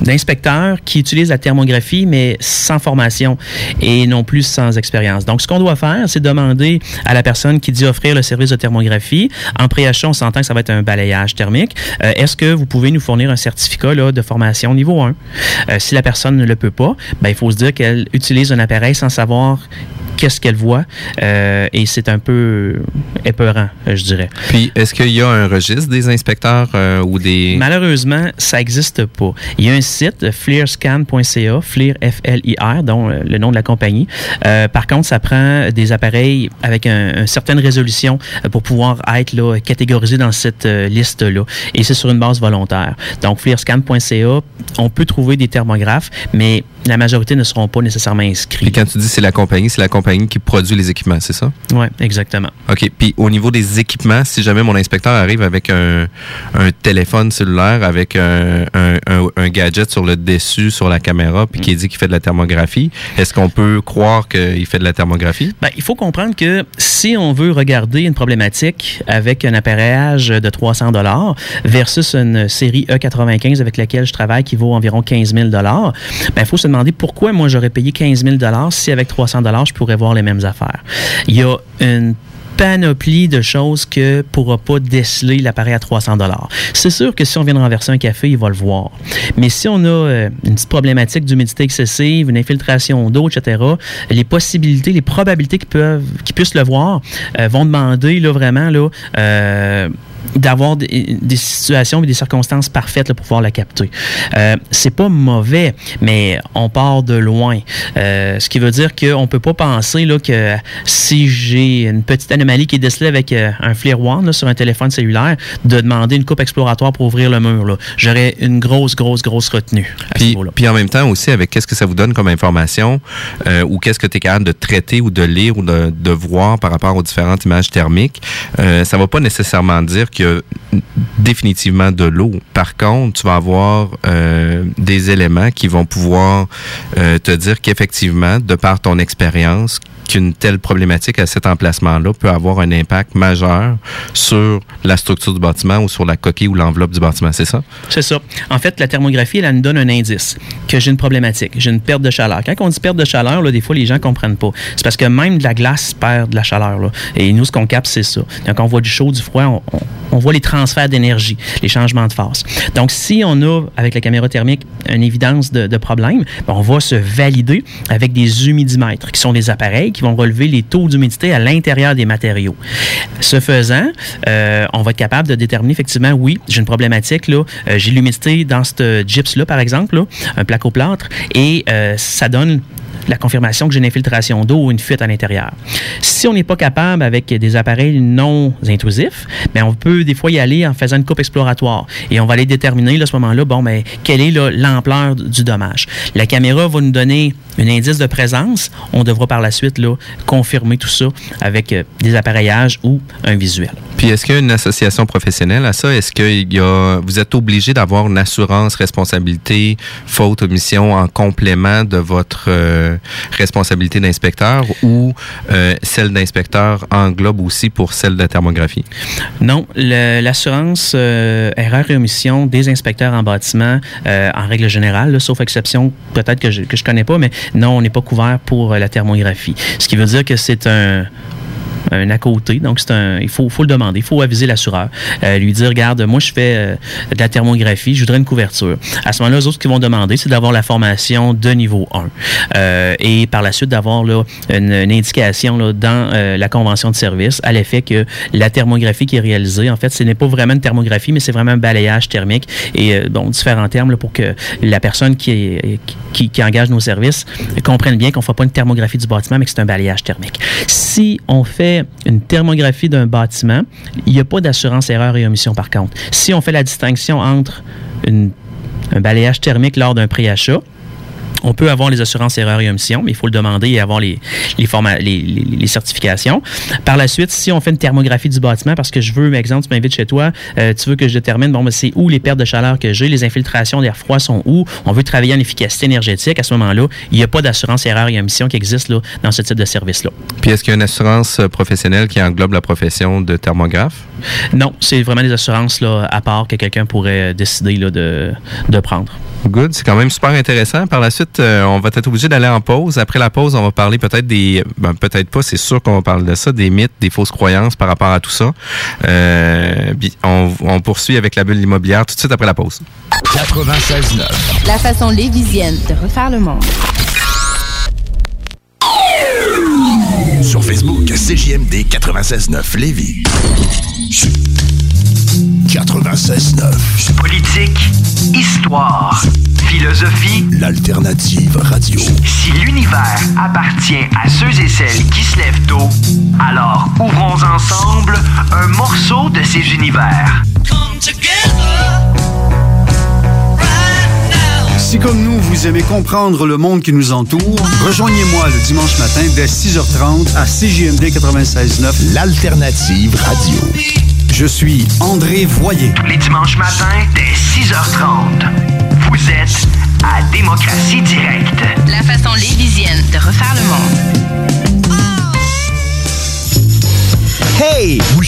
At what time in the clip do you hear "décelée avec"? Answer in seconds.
112.80-113.32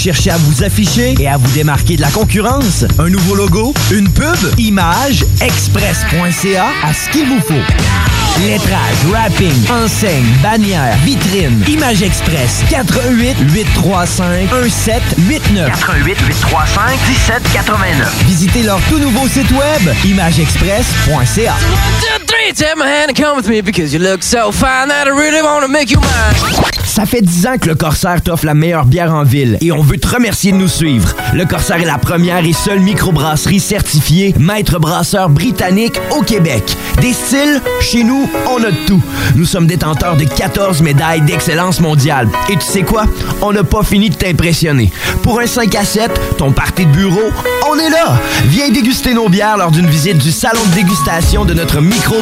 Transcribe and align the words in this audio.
Cherchez 0.01 0.31
à 0.31 0.39
vous 0.39 0.65
afficher 0.65 1.15
et 1.21 1.29
à 1.29 1.37
vous 1.37 1.51
démarquer 1.51 1.97
de 1.97 2.01
la 2.01 2.09
concurrence? 2.09 2.87
Un 2.99 3.11
nouveau 3.11 3.35
logo? 3.35 3.75
Une 3.91 4.09
pub? 4.11 4.35
Image? 4.57 5.27
Express.ca 5.43 6.69
à 6.83 6.95
ce 6.95 7.11
qu'il 7.11 7.29
vous 7.29 7.41
faut. 7.41 8.41
Lettrage, 8.41 9.05
wrapping, 9.11 9.53
enseigne, 9.71 10.25
bannière, 10.43 10.97
vitrine. 11.05 11.63
Image 11.69 12.03
Express. 12.03 12.65
88 12.71 13.37
835 13.53 14.51
1789. 14.63 15.69
88 15.69 16.19
835 16.27 16.99
1789. 17.07 18.25
Visitez 18.27 18.63
leur 18.63 18.81
tout 18.89 18.99
nouveau 18.99 19.29
site 19.29 19.51
web 19.51 19.95
imageexpress.ca. 20.07 21.55
Two, 22.41 22.55
three, 22.55 22.67
take 22.67 22.77
my 22.77 22.87
hand 22.87 23.11
and 23.11 23.17
come 23.17 23.37
with 23.37 23.49
me 23.49 23.61
because 23.61 23.93
you 23.93 24.01
look 24.01 24.23
so 24.23 24.53
fine 24.53 24.89
that 24.89 25.07
I 25.07 25.11
really 25.11 25.43
want 25.43 25.63
to 25.63 25.69
make 25.69 25.91
you 25.91 26.01
mine. 26.01 26.71
Ça 26.85 27.07
fait 27.07 27.23
10 27.23 27.47
ans 27.47 27.57
que 27.59 27.69
le 27.69 27.77
Corsaire 27.77 28.21
t'offre 28.21 28.45
la 28.45 28.55
meilleure 28.55 28.85
bière 28.85 29.15
en 29.15 29.23
ville 29.23 29.57
et 29.61 29.71
on 29.71 29.81
veut 29.81 29.97
te 29.97 30.09
remercier 30.09 30.51
de 30.51 30.57
nous 30.57 30.69
suivre. 30.69 31.15
Le 31.33 31.47
Corsaire 31.47 31.81
est 31.81 31.85
la 31.85 31.99
première 31.99 32.45
et 32.45 32.53
seule 32.53 32.81
microbrasserie 32.81 33.61
certifiée 33.61 34.35
maître 34.39 34.79
brasseur 34.81 35.29
britannique 35.29 36.01
au 36.11 36.23
Québec. 36.23 36.63
Des 37.01 37.13
styles, 37.13 37.63
chez 37.81 38.03
nous, 38.03 38.29
on 38.51 38.63
a 38.65 38.73
de 38.73 38.87
tout. 38.87 39.01
Nous 39.37 39.45
sommes 39.45 39.67
détenteurs 39.67 40.17
de 40.17 40.25
14 40.25 40.83
médailles 40.83 41.23
d'excellence 41.23 41.81
mondiale. 41.81 42.29
Et 42.49 42.57
tu 42.57 42.67
sais 42.67 42.83
quoi? 42.83 43.05
On 43.41 43.53
n'a 43.53 43.63
pas 43.63 43.85
fini 43.85 44.11
de 44.11 44.17
t'impressionner. 44.17 44.91
Pour 45.23 45.41
un 45.41 45.47
5 45.47 45.73
à 45.77 45.85
7, 45.85 46.11
ton 46.39 46.51
party 46.51 46.87
de 46.87 46.93
bureau, 46.93 47.31
on 47.71 47.79
est 47.79 47.91
là! 47.91 48.21
Viens 48.47 48.69
déguster 48.69 49.15
nos 49.15 49.29
bières 49.29 49.57
lors 49.57 49.71
d'une 49.71 49.89
visite 49.89 50.19
du 50.19 50.33
salon 50.33 50.61
de 50.71 50.75
dégustation 50.75 51.45
de 51.45 51.55
notre 51.55 51.81
micro 51.81 52.21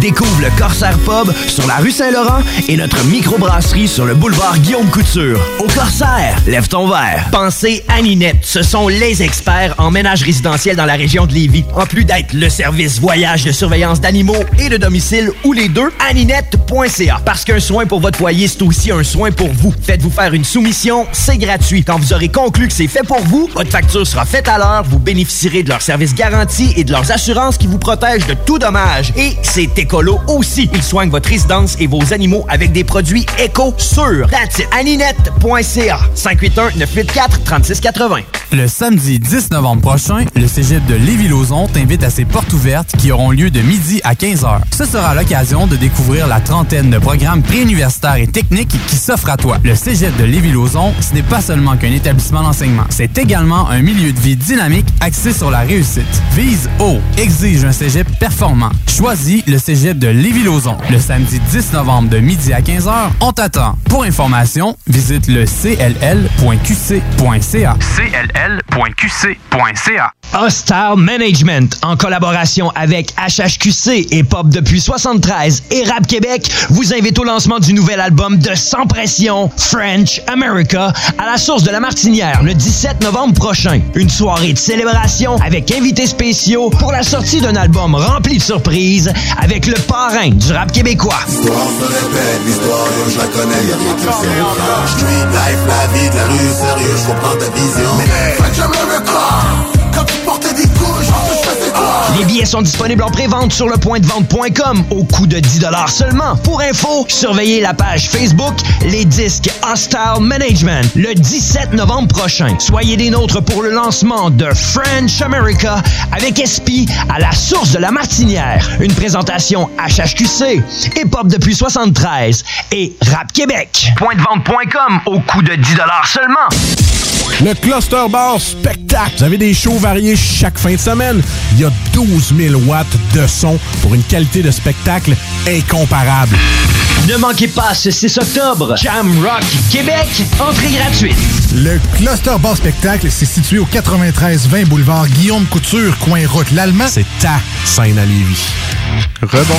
Découvre 0.00 0.40
le 0.40 0.56
Corsaire 0.56 0.96
Pub 0.98 1.32
sur 1.48 1.66
la 1.66 1.76
rue 1.76 1.90
Saint-Laurent 1.90 2.42
et 2.68 2.76
notre 2.76 3.04
microbrasserie 3.06 3.88
sur 3.88 4.04
le 4.04 4.14
boulevard 4.14 4.56
Guillaume 4.58 4.88
Couture. 4.88 5.40
Au 5.58 5.66
Corsaire, 5.66 6.36
lève 6.46 6.68
ton 6.68 6.86
verre. 6.86 7.26
Pensez 7.32 7.82
à 7.88 8.00
Ninette, 8.00 8.38
ce 8.42 8.62
sont 8.62 8.86
les 8.86 9.24
experts 9.24 9.74
en 9.78 9.90
ménage 9.90 10.22
résidentiel 10.22 10.76
dans 10.76 10.84
la 10.84 10.94
région 10.94 11.26
de 11.26 11.32
Lévis. 11.32 11.64
En 11.74 11.86
plus 11.86 12.04
d'être 12.04 12.34
le 12.34 12.48
service 12.48 13.00
voyage 13.00 13.44
de 13.44 13.50
surveillance 13.50 14.00
d'animaux 14.00 14.44
et 14.60 14.68
de 14.68 14.76
domicile 14.76 15.32
ou 15.42 15.52
les 15.52 15.68
deux, 15.68 15.90
aninette.ca. 16.08 17.20
Parce 17.24 17.44
qu'un 17.44 17.58
soin 17.58 17.84
pour 17.84 17.98
votre 17.98 18.18
foyer, 18.18 18.46
c'est 18.46 18.62
aussi 18.62 18.92
un 18.92 19.02
soin 19.02 19.32
pour 19.32 19.52
vous. 19.52 19.74
Faites-vous 19.82 20.10
faire 20.10 20.34
une 20.34 20.44
soumission, 20.44 21.04
c'est 21.10 21.38
gratuit. 21.38 21.82
Quand 21.82 21.98
vous 21.98 22.12
aurez 22.12 22.28
conclu 22.28 22.68
que 22.68 22.74
c'est 22.74 22.86
fait 22.86 23.04
pour 23.04 23.20
vous, 23.22 23.50
votre 23.52 23.70
facture 23.70 24.06
sera 24.06 24.24
faite 24.24 24.46
à 24.46 24.58
l'heure, 24.58 24.84
vous 24.84 25.00
bénéficierez 25.00 25.64
de 25.64 25.70
leurs 25.70 25.82
services 25.82 26.14
garantis 26.14 26.72
et 26.76 26.84
de 26.84 26.92
leurs 26.92 27.10
assurances 27.10 27.58
qui 27.58 27.66
vous 27.66 27.78
protègent 27.78 28.26
de 28.28 28.34
tout 28.46 28.60
dommage. 28.60 29.12
Et 29.16 29.36
c'est 29.42 29.78
écolo 29.78 30.18
aussi. 30.28 30.68
Ils 30.74 30.82
soignent 30.82 31.10
votre 31.10 31.28
résidence 31.28 31.76
et 31.80 31.86
vos 31.86 32.12
animaux 32.12 32.44
avec 32.48 32.72
des 32.72 32.82
produits 32.84 33.24
éco 33.38 33.72
sûrs. 33.78 34.28
That's 34.30 34.58
it. 34.58 34.66
aninette.ca 34.72 35.98
581-984-3680. 36.14 38.22
Le 38.52 38.68
samedi 38.68 39.18
10 39.18 39.50
novembre 39.50 39.82
prochain, 39.82 40.24
le 40.36 40.46
cégep 40.46 40.86
de 40.86 40.94
Lévis-Lauzon 40.94 41.66
t'invite 41.66 42.04
à 42.04 42.10
ses 42.10 42.24
portes 42.24 42.52
ouvertes 42.52 42.94
qui 42.96 43.10
auront 43.10 43.32
lieu 43.32 43.50
de 43.50 43.60
midi 43.60 44.00
à 44.04 44.14
15h. 44.14 44.60
Ce 44.72 44.84
sera 44.84 45.16
l'occasion 45.16 45.66
de 45.66 45.74
découvrir 45.74 46.28
la 46.28 46.38
trentaine 46.40 46.90
de 46.90 46.98
programmes 46.98 47.42
préuniversitaires 47.42 48.14
et 48.16 48.28
techniques 48.28 48.76
qui 48.86 48.96
s'offrent 48.96 49.30
à 49.30 49.36
toi. 49.36 49.58
Le 49.64 49.74
cégep 49.74 50.16
de 50.16 50.24
Lévis-Lauzon, 50.24 50.94
ce 51.00 51.14
n'est 51.14 51.24
pas 51.24 51.40
seulement 51.40 51.76
qu'un 51.76 51.90
établissement 51.90 52.42
d'enseignement, 52.42 52.84
c'est 52.88 53.18
également 53.18 53.68
un 53.68 53.82
milieu 53.82 54.12
de 54.12 54.20
vie 54.20 54.36
dynamique 54.36 54.86
axé 55.00 55.32
sur 55.32 55.50
la 55.50 55.60
réussite. 55.60 56.04
Vise 56.32 56.70
haut, 56.78 57.00
exige 57.18 57.64
un 57.64 57.72
cégep 57.72 58.06
performant. 58.20 58.70
Le 59.46 59.58
cégep 59.58 60.00
de 60.00 60.08
Lévis-Lauzon. 60.08 60.76
Le 60.90 60.98
samedi 60.98 61.38
10 61.38 61.74
novembre 61.74 62.08
de 62.08 62.18
midi 62.18 62.52
à 62.52 62.60
15h, 62.60 63.10
on 63.20 63.30
t'attend. 63.30 63.78
Pour 63.88 64.02
information, 64.02 64.76
visite 64.88 65.28
le 65.28 65.44
cll.qc.ca. 65.44 65.86
cll.qc.ca. 67.96 69.42
Hostile 70.34 70.94
Management, 70.96 71.78
en 71.82 71.96
collaboration 71.96 72.70
avec 72.74 73.14
HHQC 73.14 74.08
et 74.10 74.24
Pop 74.24 74.48
depuis 74.48 74.80
73 74.80 75.62
et 75.70 75.84
Rap 75.84 76.04
Québec, 76.08 76.50
vous 76.70 76.92
invite 76.92 77.16
au 77.20 77.24
lancement 77.24 77.60
du 77.60 77.74
nouvel 77.74 78.00
album 78.00 78.38
de 78.38 78.56
Sans 78.56 78.86
Pression, 78.86 79.52
French 79.56 80.20
America, 80.26 80.92
à 81.16 81.26
la 81.26 81.38
source 81.38 81.62
de 81.62 81.70
la 81.70 81.78
Martinière 81.78 82.42
le 82.42 82.54
17 82.54 83.04
novembre 83.04 83.34
prochain. 83.34 83.80
Une 83.94 84.10
soirée 84.10 84.52
de 84.52 84.58
célébration 84.58 85.36
avec 85.36 85.70
invités 85.70 86.06
spéciaux 86.06 86.70
pour 86.70 86.90
la 86.90 87.04
sortie 87.04 87.40
d'un 87.40 87.54
album 87.54 87.94
rempli 87.94 88.38
de 88.38 88.42
surprises 88.42 88.95
avec 89.38 89.66
le 89.66 89.74
parrain 89.86 90.30
du 90.30 90.52
rap 90.52 90.72
québécois. 90.72 91.18
L'histoire 91.28 91.68
se 91.78 91.84
répète, 91.84 92.40
l'histoire, 92.46 92.86
yo, 92.98 93.10
je 93.10 93.18
la 93.18 93.26
connais, 93.26 93.62
y'a 93.68 93.76
rien 93.76 93.94
que 93.94 94.00
c'est 94.20 94.36
Street 94.92 95.26
life, 95.32 95.62
la 95.66 95.98
vie 95.98 96.10
de 96.10 96.16
la 96.16 96.26
rue, 96.26 96.52
sérieux, 96.56 96.96
je 96.96 97.06
comprends 97.06 97.36
ta 97.36 97.48
vision. 97.50 97.90
Mais 97.98 98.04
hey, 98.04 98.34
faites 98.38 98.56
jamais 98.56 98.84
le 98.92 99.00
corps, 99.04 99.46
quand 99.94 100.04
tu 100.04 100.16
portais 100.24 100.54
des 100.54 100.68
Les 102.18 102.24
billets 102.24 102.46
sont 102.46 102.62
disponibles 102.62 103.02
en 103.02 103.10
pré-vente 103.10 103.52
sur 103.52 103.68
le 103.68 103.76
point 103.76 104.00
de 104.00 104.06
vente.com 104.06 104.84
au 104.90 105.04
coût 105.04 105.26
de 105.26 105.38
10 105.38 105.66
seulement. 105.88 106.36
Pour 106.36 106.62
info, 106.62 107.04
surveillez 107.08 107.60
la 107.60 107.74
page 107.74 108.08
Facebook 108.08 108.54
Les 108.82 109.04
Disques 109.04 109.50
Hostile 109.70 110.20
Management 110.20 110.90
le 110.94 111.14
17 111.14 111.74
novembre 111.74 112.08
prochain. 112.08 112.56
Soyez 112.58 112.96
des 112.96 113.10
nôtres 113.10 113.42
pour 113.42 113.62
le 113.62 113.70
lancement 113.70 114.30
de 114.30 114.46
French 114.46 115.20
America 115.20 115.82
avec 116.12 116.38
SP 116.40 116.88
à 117.10 117.18
la 117.18 117.32
source 117.32 117.72
de 117.72 117.78
la 117.78 117.90
Martinière. 117.90 118.66
Une 118.80 118.94
présentation 118.94 119.68
HHQC, 119.78 120.62
hip-hop 120.96 121.26
depuis 121.26 121.54
73 121.54 122.44
et 122.72 122.96
Rap 123.12 123.32
Québec. 123.32 123.92
Point 123.96 124.14
de 124.14 124.20
vente.com 124.20 125.00
au 125.06 125.20
coût 125.20 125.42
de 125.42 125.54
10 125.54 125.76
seulement. 126.06 127.15
Le 127.44 127.54
Cluster 127.54 128.04
Bar 128.10 128.40
Spectacle. 128.40 129.12
Vous 129.18 129.24
avez 129.24 129.38
des 129.38 129.52
shows 129.52 129.78
variés 129.78 130.16
chaque 130.16 130.58
fin 130.58 130.72
de 130.72 130.80
semaine. 130.80 131.22
Il 131.52 131.60
y 131.60 131.64
a 131.64 131.70
12 131.92 132.34
000 132.36 132.60
watts 132.66 132.86
de 133.14 133.26
son 133.26 133.58
pour 133.82 133.94
une 133.94 134.02
qualité 134.02 134.42
de 134.42 134.50
spectacle 134.50 135.14
incomparable. 135.46 136.36
Ne 137.08 137.16
manquez 137.18 137.48
pas 137.48 137.74
ce 137.74 137.90
6 137.90 138.18
octobre, 138.18 138.74
Jam 138.76 139.08
Rock 139.22 139.44
Québec, 139.70 140.08
entrée 140.40 140.70
gratuite. 140.70 141.16
Le 141.54 141.78
Cluster 141.96 142.36
Bar 142.40 142.56
Spectacle, 142.56 143.08
c'est 143.10 143.26
situé 143.26 143.58
au 143.58 143.66
93-20 143.66 144.64
boulevard 144.66 145.06
Guillaume 145.08 145.44
Couture, 145.46 145.96
coin 145.98 146.26
route 146.26 146.50
l'Allemand. 146.52 146.86
C'est 146.88 147.06
ta 147.20 147.38
scène 147.64 147.98
à 147.98 148.04
Lévis. 148.04 148.46
Rebond. 149.22 149.54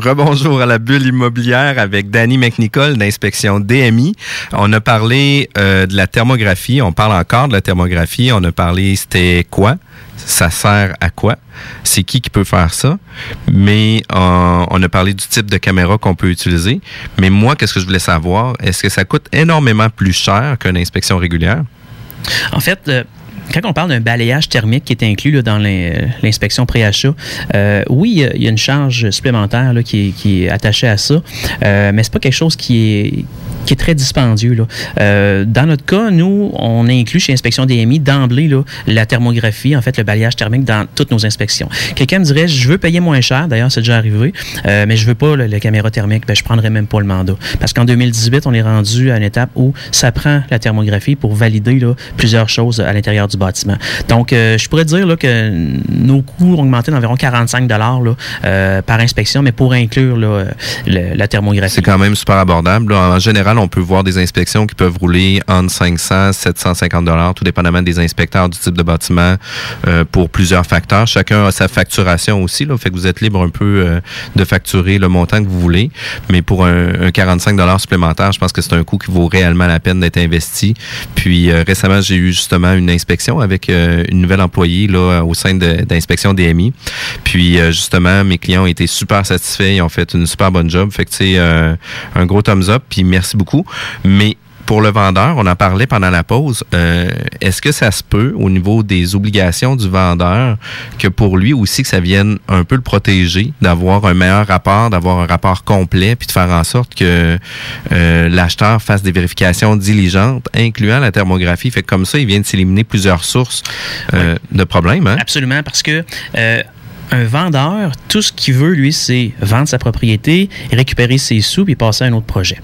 Rebonjour 0.00 0.62
à 0.62 0.66
la 0.66 0.78
bulle 0.78 1.06
immobilière 1.06 1.78
avec 1.78 2.08
Danny 2.08 2.38
McNicol 2.38 2.96
d'inspection 2.96 3.60
DMI. 3.60 4.14
On 4.52 4.72
a 4.72 4.80
parlé 4.80 5.50
euh, 5.58 5.86
de 5.86 5.94
la 5.94 6.06
thermographie, 6.06 6.80
on 6.80 6.92
parle 6.92 7.12
encore 7.12 7.48
de 7.48 7.52
la 7.52 7.60
thermographie, 7.60 8.30
on 8.32 8.42
a 8.44 8.50
parlé 8.50 8.96
c'était 8.96 9.46
quoi, 9.50 9.76
ça 10.16 10.48
sert 10.48 10.94
à 11.00 11.10
quoi, 11.10 11.36
c'est 11.84 12.02
qui 12.02 12.22
qui 12.22 12.30
peut 12.30 12.44
faire 12.44 12.72
ça, 12.72 12.98
mais 13.52 14.02
euh, 14.12 14.64
on 14.70 14.82
a 14.82 14.88
parlé 14.88 15.12
du 15.12 15.26
type 15.26 15.50
de 15.50 15.58
caméra 15.58 15.98
qu'on 15.98 16.14
peut 16.14 16.30
utiliser. 16.30 16.80
Mais 17.18 17.28
moi, 17.28 17.54
qu'est-ce 17.54 17.74
que 17.74 17.80
je 17.80 17.84
voulais 17.84 17.98
savoir, 17.98 18.54
est-ce 18.60 18.82
que 18.82 18.88
ça 18.88 19.04
coûte 19.04 19.26
énormément 19.32 19.90
plus 19.90 20.14
cher 20.14 20.56
qu'une 20.58 20.78
inspection 20.78 21.18
régulière? 21.18 21.62
En 22.52 22.60
fait, 22.60 22.80
euh, 22.88 23.04
quand 23.52 23.60
on 23.68 23.72
parle 23.72 23.90
d'un 23.90 24.00
balayage 24.00 24.48
thermique 24.48 24.84
qui 24.84 24.92
est 24.92 25.02
inclus 25.02 25.42
dans 25.42 25.58
l'in- 25.58 25.92
l'inspection 26.22 26.66
pré-achat, 26.66 27.14
euh, 27.54 27.82
oui, 27.88 28.24
il 28.34 28.42
y 28.42 28.46
a- 28.46 28.50
une 28.50 28.58
charge 28.58 29.10
supplémentaire 29.10 29.72
qui, 29.84 30.14
est, 30.44 30.48
attachée 30.48 30.86
à 30.88 30.96
ça, 30.96 31.22
euh, 31.64 31.90
mais 31.94 32.02
c'est 32.02 32.12
pas 32.12 32.18
quelque 32.18 32.32
chose 32.34 32.56
qui 32.56 32.78
est 32.78 33.24
qui 33.70 33.74
est 33.74 33.76
très 33.76 33.94
dispendieux. 33.94 34.54
Là. 34.54 34.64
Euh, 35.00 35.44
dans 35.46 35.66
notre 35.66 35.84
cas, 35.84 36.10
nous, 36.10 36.50
on 36.54 36.88
inclut 36.88 37.20
chez 37.20 37.32
Inspection 37.32 37.66
DMI 37.66 38.00
d'emblée 38.00 38.50
la 38.88 39.06
thermographie, 39.06 39.76
en 39.76 39.82
fait, 39.82 39.96
le 39.96 40.02
balayage 40.02 40.34
thermique 40.34 40.64
dans 40.64 40.86
toutes 40.92 41.12
nos 41.12 41.24
inspections. 41.24 41.68
Quelqu'un 41.94 42.18
me 42.18 42.24
dirait, 42.24 42.48
je 42.48 42.68
veux 42.68 42.78
payer 42.78 42.98
moins 42.98 43.20
cher, 43.20 43.46
d'ailleurs, 43.46 43.70
c'est 43.70 43.82
déjà 43.82 43.96
arrivé, 43.96 44.32
euh, 44.66 44.86
mais 44.88 44.96
je 44.96 45.06
veux 45.06 45.14
pas 45.14 45.36
la 45.36 45.60
caméra 45.60 45.88
thermique, 45.92 46.26
ben, 46.26 46.34
je 46.34 46.42
prendrais 46.42 46.70
même 46.70 46.88
pas 46.88 46.98
le 46.98 47.06
mandat. 47.06 47.34
Parce 47.60 47.72
qu'en 47.72 47.84
2018, 47.84 48.44
on 48.46 48.54
est 48.54 48.62
rendu 48.62 49.12
à 49.12 49.18
une 49.18 49.22
étape 49.22 49.50
où 49.54 49.72
ça 49.92 50.10
prend 50.10 50.42
la 50.50 50.58
thermographie 50.58 51.14
pour 51.14 51.36
valider 51.36 51.80
plusieurs 52.16 52.48
choses 52.48 52.80
à 52.80 52.92
l'intérieur 52.92 53.28
du 53.28 53.36
bâtiment. 53.36 53.76
Donc, 54.08 54.32
euh, 54.32 54.58
je 54.58 54.68
pourrais 54.68 54.84
dire 54.84 55.06
que 55.16 55.52
nos 55.90 56.22
coûts 56.22 56.54
ont 56.56 56.62
augmenté 56.62 56.90
d'environ 56.90 57.14
45 57.14 57.68
là, 57.68 58.00
euh, 58.44 58.82
par 58.82 58.98
inspection, 58.98 59.42
mais 59.42 59.52
pour 59.52 59.74
inclure 59.74 60.16
la 60.86 61.28
thermographie. 61.28 61.74
C'est 61.74 61.82
quand 61.82 61.98
même 61.98 62.16
super 62.16 62.38
abordable. 62.38 62.94
En 62.94 63.20
général, 63.20 63.59
on 63.60 63.68
peut 63.68 63.80
voir 63.80 64.04
des 64.04 64.18
inspections 64.18 64.66
qui 64.66 64.74
peuvent 64.74 64.96
rouler 64.98 65.40
entre 65.48 65.70
500 65.70 66.32
750 66.32 67.04
dollars, 67.04 67.34
tout 67.34 67.44
dépendamment 67.44 67.82
des 67.82 67.98
inspecteurs, 67.98 68.48
du 68.48 68.58
type 68.58 68.76
de 68.76 68.82
bâtiment, 68.82 69.36
euh, 69.86 70.04
pour 70.10 70.30
plusieurs 70.30 70.66
facteurs. 70.66 71.06
Chacun 71.06 71.46
a 71.46 71.52
sa 71.52 71.68
facturation 71.68 72.42
aussi, 72.42 72.64
là, 72.64 72.76
fait 72.76 72.90
que 72.90 72.94
vous 72.94 73.06
êtes 73.06 73.20
libre 73.20 73.42
un 73.42 73.48
peu 73.50 73.84
euh, 73.86 74.00
de 74.36 74.44
facturer 74.44 74.98
le 74.98 75.08
montant 75.08 75.42
que 75.42 75.48
vous 75.48 75.60
voulez. 75.60 75.90
Mais 76.30 76.42
pour 76.42 76.64
un, 76.64 77.06
un 77.06 77.10
45 77.10 77.56
dollars 77.56 77.80
supplémentaire, 77.80 78.32
je 78.32 78.38
pense 78.38 78.52
que 78.52 78.62
c'est 78.62 78.72
un 78.72 78.84
coût 78.84 78.98
qui 78.98 79.10
vaut 79.10 79.26
réellement 79.26 79.66
la 79.66 79.80
peine 79.80 80.00
d'être 80.00 80.18
investi. 80.18 80.74
Puis 81.14 81.50
euh, 81.50 81.64
récemment, 81.66 82.00
j'ai 82.00 82.16
eu 82.16 82.32
justement 82.32 82.72
une 82.74 82.90
inspection 82.90 83.40
avec 83.40 83.68
une 83.68 84.20
nouvelle 84.20 84.40
employée 84.40 84.88
au 84.94 85.34
sein 85.34 85.54
d'inspection 85.54 86.34
DMI. 86.34 86.72
Puis 87.24 87.58
justement, 87.68 88.24
mes 88.24 88.38
clients 88.38 88.64
ont 88.64 88.66
été 88.66 88.86
super 88.86 89.24
satisfaits, 89.26 89.74
ils 89.74 89.82
ont 89.82 89.88
fait 89.88 90.14
une 90.14 90.26
super 90.26 90.50
bonne 90.50 90.70
job. 90.70 90.90
Fait 90.92 91.04
que 91.04 91.76
un 92.14 92.26
gros 92.26 92.42
thumbs 92.42 92.68
up, 92.68 92.82
puis 92.88 93.04
merci 93.04 93.36
beaucoup. 93.40 93.64
Mais 94.04 94.36
pour 94.66 94.82
le 94.82 94.90
vendeur, 94.90 95.34
on 95.36 95.46
en 95.48 95.56
parlait 95.56 95.88
pendant 95.88 96.10
la 96.10 96.22
pause. 96.22 96.62
euh, 96.74 97.10
Est-ce 97.40 97.60
que 97.60 97.72
ça 97.72 97.90
se 97.90 98.04
peut 98.04 98.32
au 98.36 98.48
niveau 98.48 98.84
des 98.84 99.16
obligations 99.16 99.74
du 99.74 99.88
vendeur 99.88 100.58
que 100.96 101.08
pour 101.08 101.36
lui 101.36 101.52
aussi 101.52 101.82
que 101.82 101.88
ça 101.88 101.98
vienne 101.98 102.38
un 102.46 102.62
peu 102.62 102.76
le 102.76 102.80
protéger, 102.80 103.52
d'avoir 103.60 104.04
un 104.04 104.14
meilleur 104.14 104.46
rapport, 104.46 104.88
d'avoir 104.90 105.18
un 105.18 105.26
rapport 105.26 105.64
complet, 105.64 106.14
puis 106.14 106.28
de 106.28 106.32
faire 106.32 106.50
en 106.50 106.62
sorte 106.62 106.94
que 106.94 107.36
euh, 107.90 108.28
l'acheteur 108.28 108.80
fasse 108.80 109.02
des 109.02 109.10
vérifications 109.10 109.74
diligentes, 109.74 110.46
incluant 110.54 111.00
la 111.00 111.10
thermographie? 111.10 111.72
Fait 111.72 111.82
que 111.82 111.88
comme 111.88 112.06
ça, 112.06 112.18
il 112.20 112.26
vient 112.26 112.38
de 112.38 112.46
s'éliminer 112.46 112.84
plusieurs 112.84 113.24
sources 113.24 113.64
euh, 114.14 114.36
de 114.52 114.62
problèmes. 114.62 115.08
Hein? 115.08 115.16
Absolument, 115.18 115.64
parce 115.64 115.82
que 115.82 116.04
un 117.12 117.24
vendeur, 117.24 117.90
tout 118.06 118.22
ce 118.22 118.32
qu'il 118.32 118.54
veut, 118.54 118.74
lui, 118.74 118.92
c'est 118.92 119.32
vendre 119.40 119.66
sa 119.66 119.78
propriété, 119.78 120.48
récupérer 120.70 121.18
ses 121.18 121.40
sous 121.40 121.64
puis 121.64 121.74
passer 121.74 122.04
à 122.04 122.06
un 122.06 122.12
autre 122.12 122.26
projet. 122.26 122.58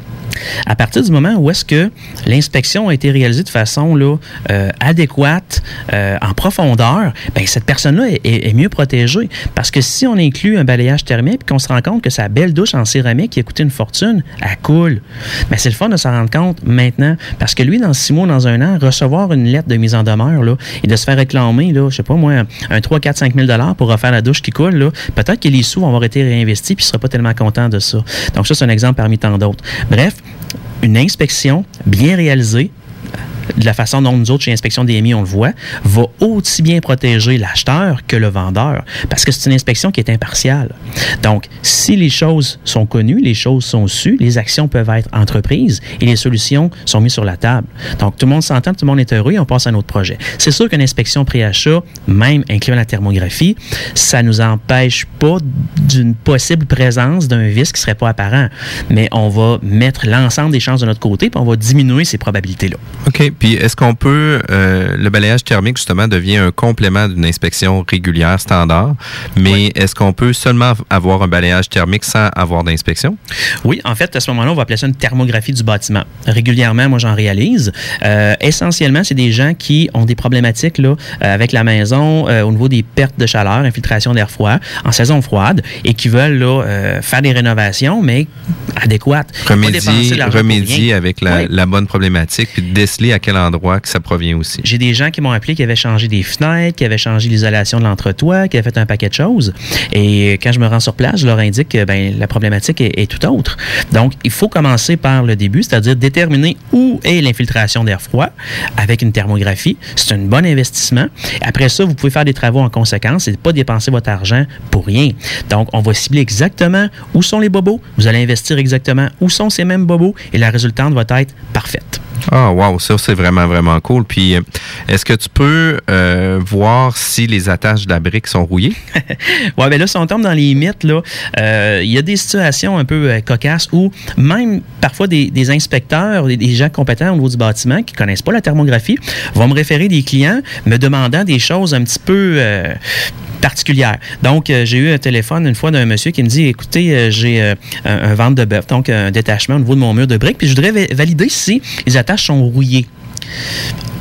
À 0.66 0.74
partir 0.74 1.02
du 1.02 1.10
moment 1.10 1.34
où 1.38 1.50
est-ce 1.50 1.64
que 1.64 1.90
l'inspection 2.26 2.88
a 2.88 2.94
été 2.94 3.10
réalisée 3.10 3.42
de 3.42 3.48
façon 3.48 3.94
là, 3.94 4.16
euh, 4.50 4.70
adéquate, 4.80 5.62
euh, 5.92 6.16
en 6.22 6.34
profondeur, 6.34 7.12
ben, 7.34 7.46
cette 7.46 7.64
personne-là 7.64 8.06
est, 8.24 8.54
mieux 8.54 8.68
protégée. 8.68 9.28
Parce 9.54 9.70
que 9.70 9.80
si 9.80 10.06
on 10.06 10.16
inclut 10.16 10.56
un 10.56 10.64
balayage 10.64 11.04
thermique 11.04 11.42
et 11.42 11.48
qu'on 11.48 11.58
se 11.58 11.68
rend 11.68 11.82
compte 11.82 12.02
que 12.02 12.10
sa 12.10 12.28
belle 12.28 12.54
douche 12.54 12.74
en 12.74 12.84
céramique 12.84 13.32
qui 13.32 13.40
a 13.40 13.42
coûté 13.42 13.62
une 13.62 13.70
fortune, 13.70 14.22
elle 14.40 14.56
coule. 14.62 15.00
Mais 15.50 15.58
c'est 15.58 15.68
le 15.68 15.74
fun 15.74 15.88
de 15.88 15.96
s'en 15.96 16.10
rendre 16.10 16.30
compte 16.30 16.62
maintenant. 16.64 17.16
Parce 17.38 17.54
que 17.54 17.62
lui, 17.62 17.78
dans 17.78 17.92
six 17.92 18.12
mois, 18.12 18.26
dans 18.26 18.46
un 18.46 18.60
an, 18.62 18.78
recevoir 18.80 19.32
une 19.32 19.44
lettre 19.44 19.68
de 19.68 19.76
mise 19.76 19.94
en 19.94 20.02
demeure 20.02 20.42
là, 20.42 20.56
et 20.82 20.86
de 20.86 20.96
se 20.96 21.04
faire 21.04 21.16
réclamer, 21.16 21.72
là, 21.72 21.90
je 21.90 21.96
sais 21.96 22.02
pas 22.02 22.14
moi, 22.14 22.44
un 22.70 22.80
3, 22.80 23.00
4, 23.00 23.18
5 23.18 23.34
000 23.34 23.74
pour 23.76 23.88
refaire 23.88 24.12
la 24.12 24.22
douche 24.22 24.42
qui 24.42 24.50
coule, 24.50 24.76
là, 24.76 24.90
peut-être 25.14 25.40
que 25.40 25.48
les 25.48 25.62
sous 25.62 25.80
vont 25.80 25.88
avoir 25.88 26.04
été 26.04 26.22
réinvestis 26.22 26.74
puis 26.74 26.84
il 26.84 26.86
sera 26.86 26.98
pas 26.98 27.08
tellement 27.08 27.34
content 27.34 27.68
de 27.68 27.78
ça. 27.78 27.98
Donc 28.34 28.46
ça, 28.46 28.54
c'est 28.54 28.64
un 28.64 28.68
exemple 28.68 28.96
parmi 28.96 29.18
tant 29.18 29.36
d'autres. 29.38 29.62
Bref, 29.90 30.14
une 30.82 30.96
inspection 30.96 31.64
bien 31.84 32.16
réalisée, 32.16 32.70
de 33.56 33.64
la 33.64 33.74
façon 33.74 34.02
dont 34.02 34.16
nous 34.16 34.30
autres, 34.30 34.44
chez 34.44 34.52
Inspection 34.52 34.84
DMI, 34.84 35.14
on 35.14 35.20
le 35.20 35.26
voit, 35.26 35.52
va 35.84 36.04
aussi 36.20 36.62
bien 36.62 36.80
protéger 36.80 37.38
l'acheteur 37.38 38.00
que 38.06 38.16
le 38.16 38.28
vendeur, 38.28 38.84
parce 39.08 39.24
que 39.24 39.32
c'est 39.32 39.48
une 39.48 39.54
inspection 39.54 39.90
qui 39.90 40.00
est 40.00 40.10
impartiale. 40.10 40.70
Donc, 41.22 41.46
si 41.62 41.96
les 41.96 42.10
choses 42.10 42.58
sont 42.64 42.86
connues, 42.86 43.20
les 43.20 43.34
choses 43.34 43.64
sont 43.64 43.86
sues, 43.86 44.16
les 44.20 44.38
actions 44.38 44.68
peuvent 44.68 44.90
être 44.90 45.08
entreprises 45.12 45.80
et 46.00 46.06
les 46.06 46.16
solutions 46.16 46.70
sont 46.84 47.00
mises 47.00 47.12
sur 47.12 47.24
la 47.24 47.36
table. 47.36 47.66
Donc, 47.98 48.16
tout 48.16 48.26
le 48.26 48.32
monde 48.32 48.42
s'entend, 48.42 48.72
tout 48.72 48.84
le 48.84 48.90
monde 48.90 49.00
est 49.00 49.12
heureux 49.12 49.32
et 49.32 49.38
on 49.38 49.44
passe 49.44 49.66
à 49.66 49.70
un 49.70 49.74
autre 49.74 49.86
projet. 49.86 50.18
C'est 50.38 50.50
sûr 50.50 50.68
qu'une 50.68 50.82
inspection 50.82 51.24
pré-achat, 51.24 51.80
même 52.06 52.44
incluant 52.50 52.76
la 52.76 52.84
thermographie, 52.84 53.56
ça 53.94 54.22
nous 54.22 54.40
empêche 54.40 55.06
pas 55.18 55.38
d'une 55.76 56.14
possible 56.14 56.66
présence 56.66 57.28
d'un 57.28 57.48
vice 57.48 57.72
qui 57.72 57.80
serait 57.80 57.94
pas 57.94 58.08
apparent. 58.08 58.48
Mais 58.90 59.08
on 59.12 59.28
va 59.28 59.58
mettre 59.62 60.06
l'ensemble 60.06 60.52
des 60.52 60.60
chances 60.60 60.80
de 60.80 60.86
notre 60.86 61.00
côté 61.00 61.30
puis 61.30 61.40
on 61.40 61.44
va 61.44 61.56
diminuer 61.56 62.04
ces 62.04 62.18
probabilités-là. 62.18 62.76
OK. 63.06 63.32
Est-ce 63.54 63.76
qu'on 63.76 63.94
peut, 63.94 64.40
euh, 64.50 64.96
le 64.96 65.10
balayage 65.10 65.44
thermique 65.44 65.76
justement 65.76 66.08
devient 66.08 66.36
un 66.38 66.50
complément 66.50 67.08
d'une 67.08 67.24
inspection 67.24 67.84
régulière 67.88 68.40
standard, 68.40 68.94
mais 69.36 69.72
est-ce 69.74 69.94
qu'on 69.94 70.12
peut 70.12 70.32
seulement 70.32 70.72
avoir 70.90 71.22
un 71.22 71.28
balayage 71.28 71.68
thermique 71.68 72.04
sans 72.04 72.28
avoir 72.34 72.64
d'inspection? 72.64 73.16
Oui, 73.64 73.80
en 73.84 73.94
fait, 73.94 74.14
à 74.16 74.20
ce 74.20 74.30
moment-là, 74.30 74.52
on 74.52 74.54
va 74.54 74.62
appeler 74.62 74.76
ça 74.76 74.86
une 74.86 74.94
thermographie 74.94 75.52
du 75.52 75.62
bâtiment. 75.62 76.02
Régulièrement, 76.26 76.88
moi, 76.88 76.98
j'en 76.98 77.14
réalise. 77.14 77.72
Euh, 78.04 78.34
essentiellement, 78.40 79.02
c'est 79.04 79.14
des 79.14 79.32
gens 79.32 79.54
qui 79.54 79.88
ont 79.94 80.04
des 80.04 80.14
problématiques 80.14 80.78
là, 80.78 80.90
euh, 80.90 80.94
avec 81.34 81.52
la 81.52 81.64
maison 81.64 82.28
euh, 82.28 82.42
au 82.42 82.52
niveau 82.52 82.68
des 82.68 82.82
pertes 82.82 83.18
de 83.18 83.26
chaleur, 83.26 83.58
infiltration 83.58 84.12
d'air 84.14 84.30
froid 84.30 84.56
en 84.84 84.92
saison 84.92 85.22
froide 85.22 85.62
et 85.84 85.94
qui 85.94 86.08
veulent 86.08 86.38
là, 86.38 86.62
faire 87.02 87.22
des 87.22 87.32
rénovations, 87.32 88.02
mais 88.02 88.26
adéquates. 88.76 89.28
Remédier, 89.46 90.22
remédier 90.24 90.92
avec 90.92 91.20
la, 91.20 91.36
Oui. 91.38 91.46
la 91.50 91.66
bonne 91.66 91.86
problématique, 91.86 92.48
puis 92.52 92.62
déceler 92.62 93.12
à 93.12 93.18
quel 93.18 93.35
endroit 93.36 93.80
que 93.80 93.88
ça 93.88 94.00
provient 94.00 94.36
aussi. 94.36 94.60
J'ai 94.64 94.78
des 94.78 94.94
gens 94.94 95.10
qui 95.10 95.20
m'ont 95.20 95.32
appelé 95.32 95.54
qui 95.54 95.62
avaient 95.62 95.76
changé 95.76 96.08
des 96.08 96.22
fenêtres, 96.22 96.76
qui 96.76 96.84
avaient 96.84 96.98
changé 96.98 97.28
l'isolation 97.28 97.78
de 97.78 97.84
l'entretoit, 97.84 98.48
qui 98.48 98.58
avaient 98.58 98.70
fait 98.70 98.78
un 98.78 98.86
paquet 98.86 99.08
de 99.08 99.14
choses. 99.14 99.52
Et 99.92 100.34
quand 100.42 100.52
je 100.52 100.60
me 100.60 100.66
rends 100.66 100.80
sur 100.80 100.94
place, 100.94 101.20
je 101.20 101.26
leur 101.26 101.38
indique 101.38 101.68
que 101.70 101.84
ben, 101.84 102.18
la 102.18 102.26
problématique 102.26 102.80
est, 102.80 102.98
est 102.98 103.06
tout 103.10 103.24
autre. 103.26 103.56
Donc, 103.92 104.14
il 104.24 104.30
faut 104.30 104.48
commencer 104.48 104.96
par 104.96 105.22
le 105.22 105.36
début, 105.36 105.62
c'est-à-dire 105.62 105.96
déterminer 105.96 106.56
où 106.72 107.00
est 107.04 107.20
l'infiltration 107.20 107.84
d'air 107.84 108.00
froid 108.00 108.28
avec 108.76 109.02
une 109.02 109.12
thermographie. 109.12 109.76
C'est 109.96 110.14
un 110.14 110.18
bon 110.18 110.44
investissement. 110.44 111.06
Après 111.42 111.68
ça, 111.68 111.84
vous 111.84 111.94
pouvez 111.94 112.10
faire 112.10 112.24
des 112.24 112.34
travaux 112.34 112.60
en 112.60 112.70
conséquence 112.70 113.28
et 113.28 113.32
ne 113.32 113.36
pas 113.36 113.52
dépenser 113.52 113.90
votre 113.90 114.10
argent 114.10 114.44
pour 114.70 114.86
rien. 114.86 115.10
Donc, 115.50 115.68
on 115.72 115.80
va 115.80 115.94
cibler 115.94 116.20
exactement 116.20 116.88
où 117.14 117.22
sont 117.22 117.38
les 117.38 117.48
bobos. 117.48 117.80
Vous 117.96 118.06
allez 118.06 118.22
investir 118.22 118.58
exactement 118.58 119.08
où 119.20 119.28
sont 119.28 119.50
ces 119.50 119.64
mêmes 119.64 119.86
bobos 119.86 120.14
et 120.32 120.38
la 120.38 120.50
résultante 120.50 120.94
va 120.94 121.04
être 121.20 121.34
parfaite. 121.52 122.00
Ah, 122.32 122.50
wow, 122.50 122.78
ça, 122.78 122.98
c'est 122.98 123.14
vraiment, 123.14 123.46
vraiment 123.46 123.78
cool. 123.80 124.04
Puis, 124.04 124.34
euh, 124.34 124.40
est-ce 124.88 125.04
que 125.04 125.12
tu 125.12 125.28
peux 125.28 125.78
euh, 125.88 126.40
voir 126.44 126.96
si 126.96 127.26
les 127.26 127.48
attaches 127.48 127.86
de 127.86 127.90
la 127.90 128.00
brique 128.00 128.26
sont 128.26 128.44
rouillées? 128.44 128.74
Ouais, 129.56 129.70
ben 129.70 129.78
là, 129.78 129.86
si 129.86 129.96
on 129.96 130.06
tombe 130.06 130.22
dans 130.22 130.32
les 130.32 130.54
mythes, 130.54 130.86
euh, 131.38 131.80
il 131.82 131.90
y 131.90 131.98
a 131.98 132.02
des 132.02 132.16
situations 132.16 132.76
un 132.78 132.84
peu 132.84 133.20
cocasses 133.24 133.68
où 133.72 133.90
même 134.16 134.60
parfois 134.80 135.06
des, 135.06 135.50
inspecteurs, 135.50 136.26
des, 136.26 136.54
gens 136.54 136.68
compétents 136.68 137.10
au 137.10 137.14
niveau 137.14 137.28
du 137.28 137.36
bâtiment 137.36 137.82
qui 137.82 137.94
connaissent 137.94 138.22
pas 138.22 138.32
la 138.32 138.40
thermographie 138.40 138.98
vont 139.34 139.48
me 139.48 139.54
référer 139.54 139.88
des 139.88 140.02
clients 140.02 140.40
me 140.66 140.76
demandant 140.76 141.24
des 141.24 141.38
choses 141.38 141.74
un 141.74 141.82
petit 141.82 141.98
peu 141.98 142.40
particulières. 143.40 143.98
Donc, 144.22 144.46
j'ai 144.46 144.78
eu 144.78 144.90
un 144.90 144.98
téléphone 144.98 145.46
une 145.46 145.54
fois 145.54 145.70
d'un 145.70 145.86
monsieur 145.86 146.10
qui 146.10 146.22
me 146.22 146.28
dit, 146.28 146.46
écoutez, 146.46 147.10
j'ai 147.10 147.40
un, 147.40 147.56
un 147.84 148.14
ventre 148.14 148.34
de 148.34 148.44
bœuf, 148.44 148.66
donc 148.66 148.88
un 148.88 149.10
détachement 149.10 149.56
au 149.56 149.60
niveau 149.60 149.74
de 149.74 149.80
mon 149.80 149.94
mur 149.94 150.06
de 150.06 150.16
briques, 150.16 150.38
puis 150.38 150.48
je 150.48 150.54
voudrais 150.54 150.72
va- 150.72 150.94
valider 150.94 151.28
si 151.28 151.62
les 151.86 151.96
attaches 151.96 152.15
sont 152.16 152.42
rouillées. 152.44 152.86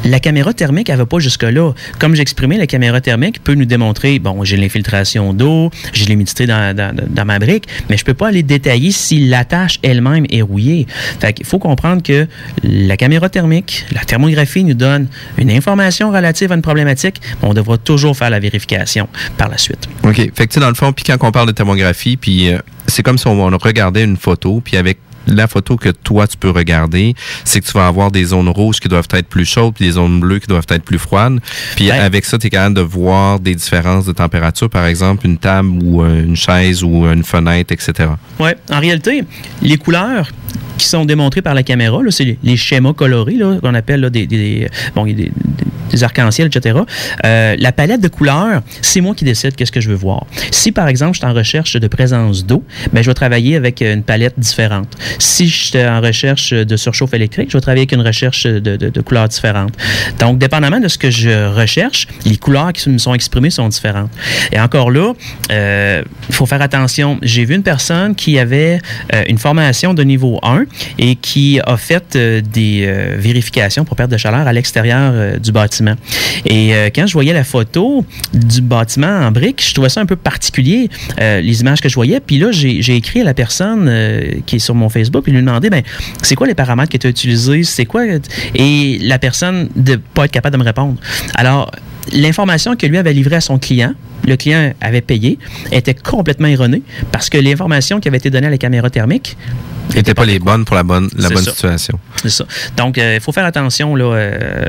La 0.04 0.20
caméra 0.20 0.54
thermique, 0.54 0.90
elle 0.92 0.98
va 0.98 1.08
pas 1.08 1.18
jusque-là. 1.18 1.74
Comme 1.98 2.14
j'exprimais, 2.14 2.58
la 2.58 2.68
caméra 2.68 3.02
thermique 3.02 3.44
peut 3.44 3.56
nous 3.56 3.66
démontrer, 3.66 4.20
bon, 4.20 4.44
j'ai 4.44 4.56
l'infiltration 4.56 5.34
d'eau, 5.34 5.72
j'ai 5.94 6.06
l'humidité 6.06 6.46
dans, 6.46 6.76
dans- 6.76 7.26
ma 7.26 7.40
brique, 7.40 7.66
mais 7.90 7.98
je 7.98 8.06
peux 8.06 8.14
pas 8.14 8.28
aller 8.28 8.44
détailler 8.44 8.92
si 8.92 9.28
l'attache 9.28 9.80
elle-même 9.82 10.28
est 10.30 10.44
rouillée. 10.44 10.86
Fait 11.20 11.34
qu'il 11.34 11.48
faut 11.48 11.58
comprendre 11.58 12.04
que 12.04 12.28
la 12.64 12.98
caméra 12.98 13.30
thermique, 13.30 13.84
la 13.92 14.02
thermographie 14.02 14.64
nous 14.64 14.76
donne 14.76 15.08
une 15.40 15.50
information 15.50 16.12
relative 16.12 16.52
à 16.52 16.56
une 16.56 16.62
problématique, 16.62 17.20
mais 17.42 17.50
on 17.50 17.56
devra 17.56 17.80
toujours 17.80 18.16
faire 18.16 18.30
la 18.30 18.40
vérification 18.40 19.10
par 19.38 19.50
la 19.50 19.58
suite. 19.58 19.90
OK. 20.04 20.18
Fait 20.36 20.46
que, 20.46 20.60
dans 20.60 20.70
le 20.70 20.76
fond, 20.76 20.94
puis 20.94 21.04
quand 21.04 21.18
on 21.22 21.32
parle 21.32 21.48
de 21.48 21.52
thermographie, 21.54 22.16
puis 22.16 22.50
euh, 22.50 22.60
c'est 22.86 23.02
comme 23.02 23.18
si 23.18 23.26
on 23.26 23.44
regardait 23.58 24.04
une 24.04 24.18
photo, 24.18 24.62
puis 24.64 24.78
avec 24.78 25.00
la 25.28 25.48
photo 25.48 25.76
que 25.78 25.90
toi, 25.90 26.28
tu 26.28 26.38
peux 26.38 26.50
regarder, 26.50 27.16
c'est 27.44 27.62
que 27.62 27.66
tu 27.66 27.74
vas 27.74 27.88
avoir 27.88 28.12
des 28.12 28.26
zones 28.26 28.50
rouges 28.50 28.80
qui 28.80 28.88
doivent 28.88 29.08
être 29.12 29.28
plus 29.28 29.46
chaudes, 29.46 29.74
puis 29.74 29.86
des 29.86 29.92
zones 29.92 30.20
bleues 30.20 30.40
qui 30.40 30.48
doivent 30.48 30.66
être 30.70 30.84
plus 30.84 31.00
froides. 31.00 31.40
Puis 31.76 31.92
avec 31.92 32.26
ça, 32.26 32.38
tu 32.38 32.48
es 32.48 32.50
capable 32.50 32.76
de 32.76 32.82
voir 32.82 33.40
des 33.40 33.56
différences 33.56 34.06
de 34.06 34.12
température, 34.12 34.70
par 34.70 34.86
exemple, 34.86 35.26
une 35.26 35.38
table 35.38 35.70
ou 35.84 36.04
euh, 36.04 36.24
une 36.24 36.36
chaise 36.36 36.84
ou 36.84 37.06
une 37.06 37.24
fenêtre, 37.24 37.72
etc. 37.72 38.10
Oui, 38.40 38.52
en 38.72 38.80
réalité, 38.80 39.24
les 39.62 39.78
couleurs 39.78 40.30
qui 40.78 40.88
sont 40.88 41.06
démontrées 41.06 41.42
par 41.42 41.54
la 41.54 41.64
caméra, 41.64 42.00
c'est 42.10 42.38
les, 42.44 42.58
schémas 42.58 42.94
colorés 42.94 43.38
qu'on 43.62 43.74
appelle 43.76 44.02
là, 44.02 44.10
des, 44.10 44.26
des- 44.28 44.68
bon, 44.96 45.06
des, 45.06 45.14
des- 45.14 46.04
arcs-en-ciel, 46.04 46.48
etc. 46.48 46.80
Euh, 47.26 47.56
la 47.58 47.72
palette 47.72 48.02
de 48.02 48.08
couleurs, 48.10 48.62
c'est 48.82 49.00
moi 49.02 49.16
qui 49.16 49.24
décide 49.24 49.56
qu'est-ce 49.56 49.72
que 49.72 49.80
je 49.80 49.90
veux 49.90 49.96
voir. 49.96 50.26
Si, 50.52 50.72
par 50.74 50.88
exemple, 50.90 51.14
je 51.14 51.20
suis 51.20 51.26
en 51.28 51.34
recherche 51.34 51.78
de 51.78 51.88
présence 51.88 52.46
d'eau, 52.46 52.64
ben, 52.92 53.02
je 53.02 53.10
vais 53.10 53.14
travailler 53.14 53.56
avec 53.56 53.80
une 53.82 54.04
palette 54.04 54.38
différente. 54.38 54.90
Si 55.20 55.48
je 55.48 55.56
suis 55.68 55.80
en 55.86 56.02
recherche 56.02 56.52
de 56.52 56.76
surchauffe 56.76 57.14
électrique, 57.14 57.50
je 57.52 57.58
vais 57.58 57.62
travailler 57.62 57.82
avec 57.84 57.94
une 57.94 58.02
recherche 58.06 58.44
de, 58.46 58.60
de- 58.76 58.90
de 58.90 59.02
couleurs 59.02 59.30
différentes. 59.30 59.74
Donc, 60.20 60.38
dépendamment 60.38 60.80
de 60.80 60.88
ce 60.90 60.98
que 60.98 61.10
je 61.10 61.54
recherche, 61.54 62.08
les 62.26 62.36
couleurs 62.38 62.74
qui 62.74 62.90
me 62.90 62.98
sont 62.98 63.14
exprimées 63.14 63.50
sont 63.52 63.70
différentes. 63.70 64.12
Et 64.52 64.60
encore 64.60 64.92
là, 64.92 65.14
euh, 65.52 66.04
il 66.28 66.36
faut 66.36 66.46
faire 66.46 66.62
attention. 66.62 67.20
J'ai 67.22 67.46
vu 67.46 67.56
une 67.56 67.64
personne 67.64 68.16
qui 68.16 68.38
avait 68.40 68.80
euh, 69.14 69.24
une 69.30 69.38
formation 69.38 69.94
de 69.94 70.04
niveau 70.04 70.40
1 70.44 70.65
et 70.98 71.16
qui 71.16 71.60
a 71.66 71.78
fait 71.78 72.16
euh, 72.16 72.42
des 72.42 72.86
euh, 72.86 73.16
vérifications 73.18 73.86
pour 73.86 73.96
perte 73.96 74.12
de 74.12 74.18
chaleur 74.18 74.48
à 74.48 74.54
l'extérieur 74.54 75.12
euh, 75.14 75.38
du 75.38 75.52
bâtiment. 75.52 75.96
Et 76.46 76.74
quand 76.94 77.08
je 77.08 77.14
voyais 77.14 77.34
la 77.34 77.44
photo 77.44 78.06
du 78.34 78.62
bâtiment 78.62 79.08
en 79.08 79.32
briques, 79.32 79.64
je 79.66 79.74
trouvais 79.74 79.90
ça 79.90 80.02
un 80.02 80.06
peu 80.06 80.16
particulier, 80.16 80.90
les 81.18 81.62
images 81.62 81.82
que 81.82 81.90
je 81.90 81.96
voyais. 81.96 82.20
Puis 82.20 82.38
là, 82.38 82.52
j'ai 82.52 82.96
écrit 82.96 83.22
à 83.22 83.24
la 83.24 83.34
personne 83.34 83.92
qui 84.46 84.58
est 84.58 84.60
sur 84.60 84.76
mon 84.76 84.90
Facebook 84.90 85.28
et 85.28 85.32
lui 85.32 85.40
demandé, 85.40 85.70
ben, 85.70 85.82
c'est 86.22 86.36
quoi 86.36 86.46
les 86.46 86.54
paramètres 86.54 86.92
que 86.92 86.98
tu 86.98 87.08
as 87.08 87.10
utilisés? 87.10 87.64
C'est 87.64 87.86
quoi? 87.86 88.04
Et 88.54 89.00
la 89.02 89.18
personne 89.18 89.70
de 89.76 89.96
pas 89.96 90.26
être 90.26 90.32
capable 90.32 90.54
de 90.54 90.60
me 90.60 90.66
répondre. 90.66 90.98
Alors, 91.36 91.72
l'information 92.14 92.76
que 92.76 92.86
lui 92.86 92.98
avait 92.98 93.14
livrée 93.14 93.38
à 93.38 93.42
son 93.42 93.58
client, 93.58 93.94
le 94.28 94.36
client 94.38 94.74
avait 94.82 95.02
payé, 95.02 95.38
était 95.72 95.94
complètement 95.94 96.48
erronée 96.48 96.82
parce 97.12 97.30
que 97.30 97.38
l'information 97.38 98.00
qui 98.00 98.08
avait 98.08 98.18
été 98.18 98.30
donnée 98.30 98.48
à 98.48 98.52
la 98.52 98.58
caméra 98.58 98.90
thermique 98.90 99.38
N'étaient 99.94 100.14
pas 100.14 100.26
les 100.26 100.40
bonnes 100.40 100.66
pour 100.66 100.76
la 100.76 100.84
bonne, 100.84 101.10
la 101.16 101.30
bonne 101.30 101.44
ça. 101.44 101.52
situation. 101.52 102.00
c'est 102.22 102.30
ça. 102.30 102.46
Donc, 102.76 102.98
il 102.98 103.20
faut 103.22 103.32
faire 103.32 103.46
attention. 103.46 103.96
Là, 103.96 104.14
euh, 104.14 104.66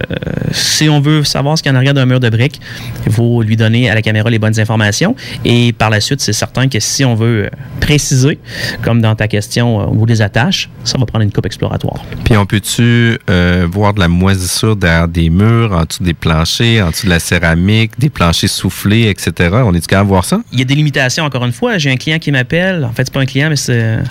si 0.52 0.88
on 0.88 1.00
veut 1.00 1.24
savoir 1.24 1.56
ce 1.56 1.62
qu'il 1.62 1.72
y 1.72 1.74
a 1.74 1.76
en 1.76 1.78
arrière 1.78 1.94
d'un 1.94 2.06
mur 2.06 2.20
de 2.20 2.28
briques, 2.28 2.60
il 3.06 3.12
faut 3.12 3.42
lui 3.42 3.56
donner 3.56 3.90
à 3.90 3.94
la 3.94 4.02
caméra 4.02 4.30
les 4.30 4.38
bonnes 4.38 4.58
informations. 4.60 5.16
Et 5.44 5.72
par 5.72 5.90
la 5.90 6.00
suite, 6.00 6.20
c'est 6.20 6.32
certain 6.32 6.68
que 6.68 6.80
si 6.80 7.04
on 7.04 7.14
veut 7.14 7.44
euh, 7.44 7.50
préciser, 7.80 8.38
comme 8.82 9.00
dans 9.00 9.14
ta 9.14 9.28
question 9.28 9.80
euh, 9.80 9.84
au 9.84 9.92
niveau 9.92 10.06
des 10.06 10.22
attaches, 10.22 10.68
ça 10.84 10.98
va 10.98 11.06
prendre 11.06 11.24
une 11.24 11.32
coupe 11.32 11.46
exploratoire. 11.46 12.04
Puis 12.24 12.36
on 12.36 12.46
peut-tu 12.46 13.18
euh, 13.30 13.66
voir 13.70 13.94
de 13.94 14.00
la 14.00 14.08
moisissure 14.08 14.76
derrière 14.76 15.08
des 15.08 15.30
murs, 15.30 15.72
en 15.72 15.84
dessous 15.84 16.02
des 16.02 16.14
planchers, 16.14 16.86
en 16.86 16.90
dessous 16.90 17.06
de 17.06 17.10
la 17.10 17.18
céramique, 17.18 17.92
des 17.98 18.10
planchers 18.10 18.50
soufflés, 18.50 19.08
etc. 19.08 19.50
On 19.64 19.74
est-tu 19.74 19.86
capable 19.86 20.08
de 20.08 20.12
voir 20.12 20.24
ça? 20.24 20.40
Il 20.52 20.58
y 20.58 20.62
a 20.62 20.64
des 20.64 20.74
limitations, 20.74 21.24
encore 21.24 21.44
une 21.44 21.52
fois. 21.52 21.78
J'ai 21.78 21.90
un 21.90 21.96
client 21.96 22.18
qui 22.18 22.30
m'appelle. 22.32 22.84
En 22.84 22.92
fait, 22.92 23.04
c'est 23.04 23.12
pas 23.12 23.20
un 23.20 23.26
client, 23.26 23.48
mais 23.48 23.56
c'est 23.56 23.80
euh, 23.80 24.02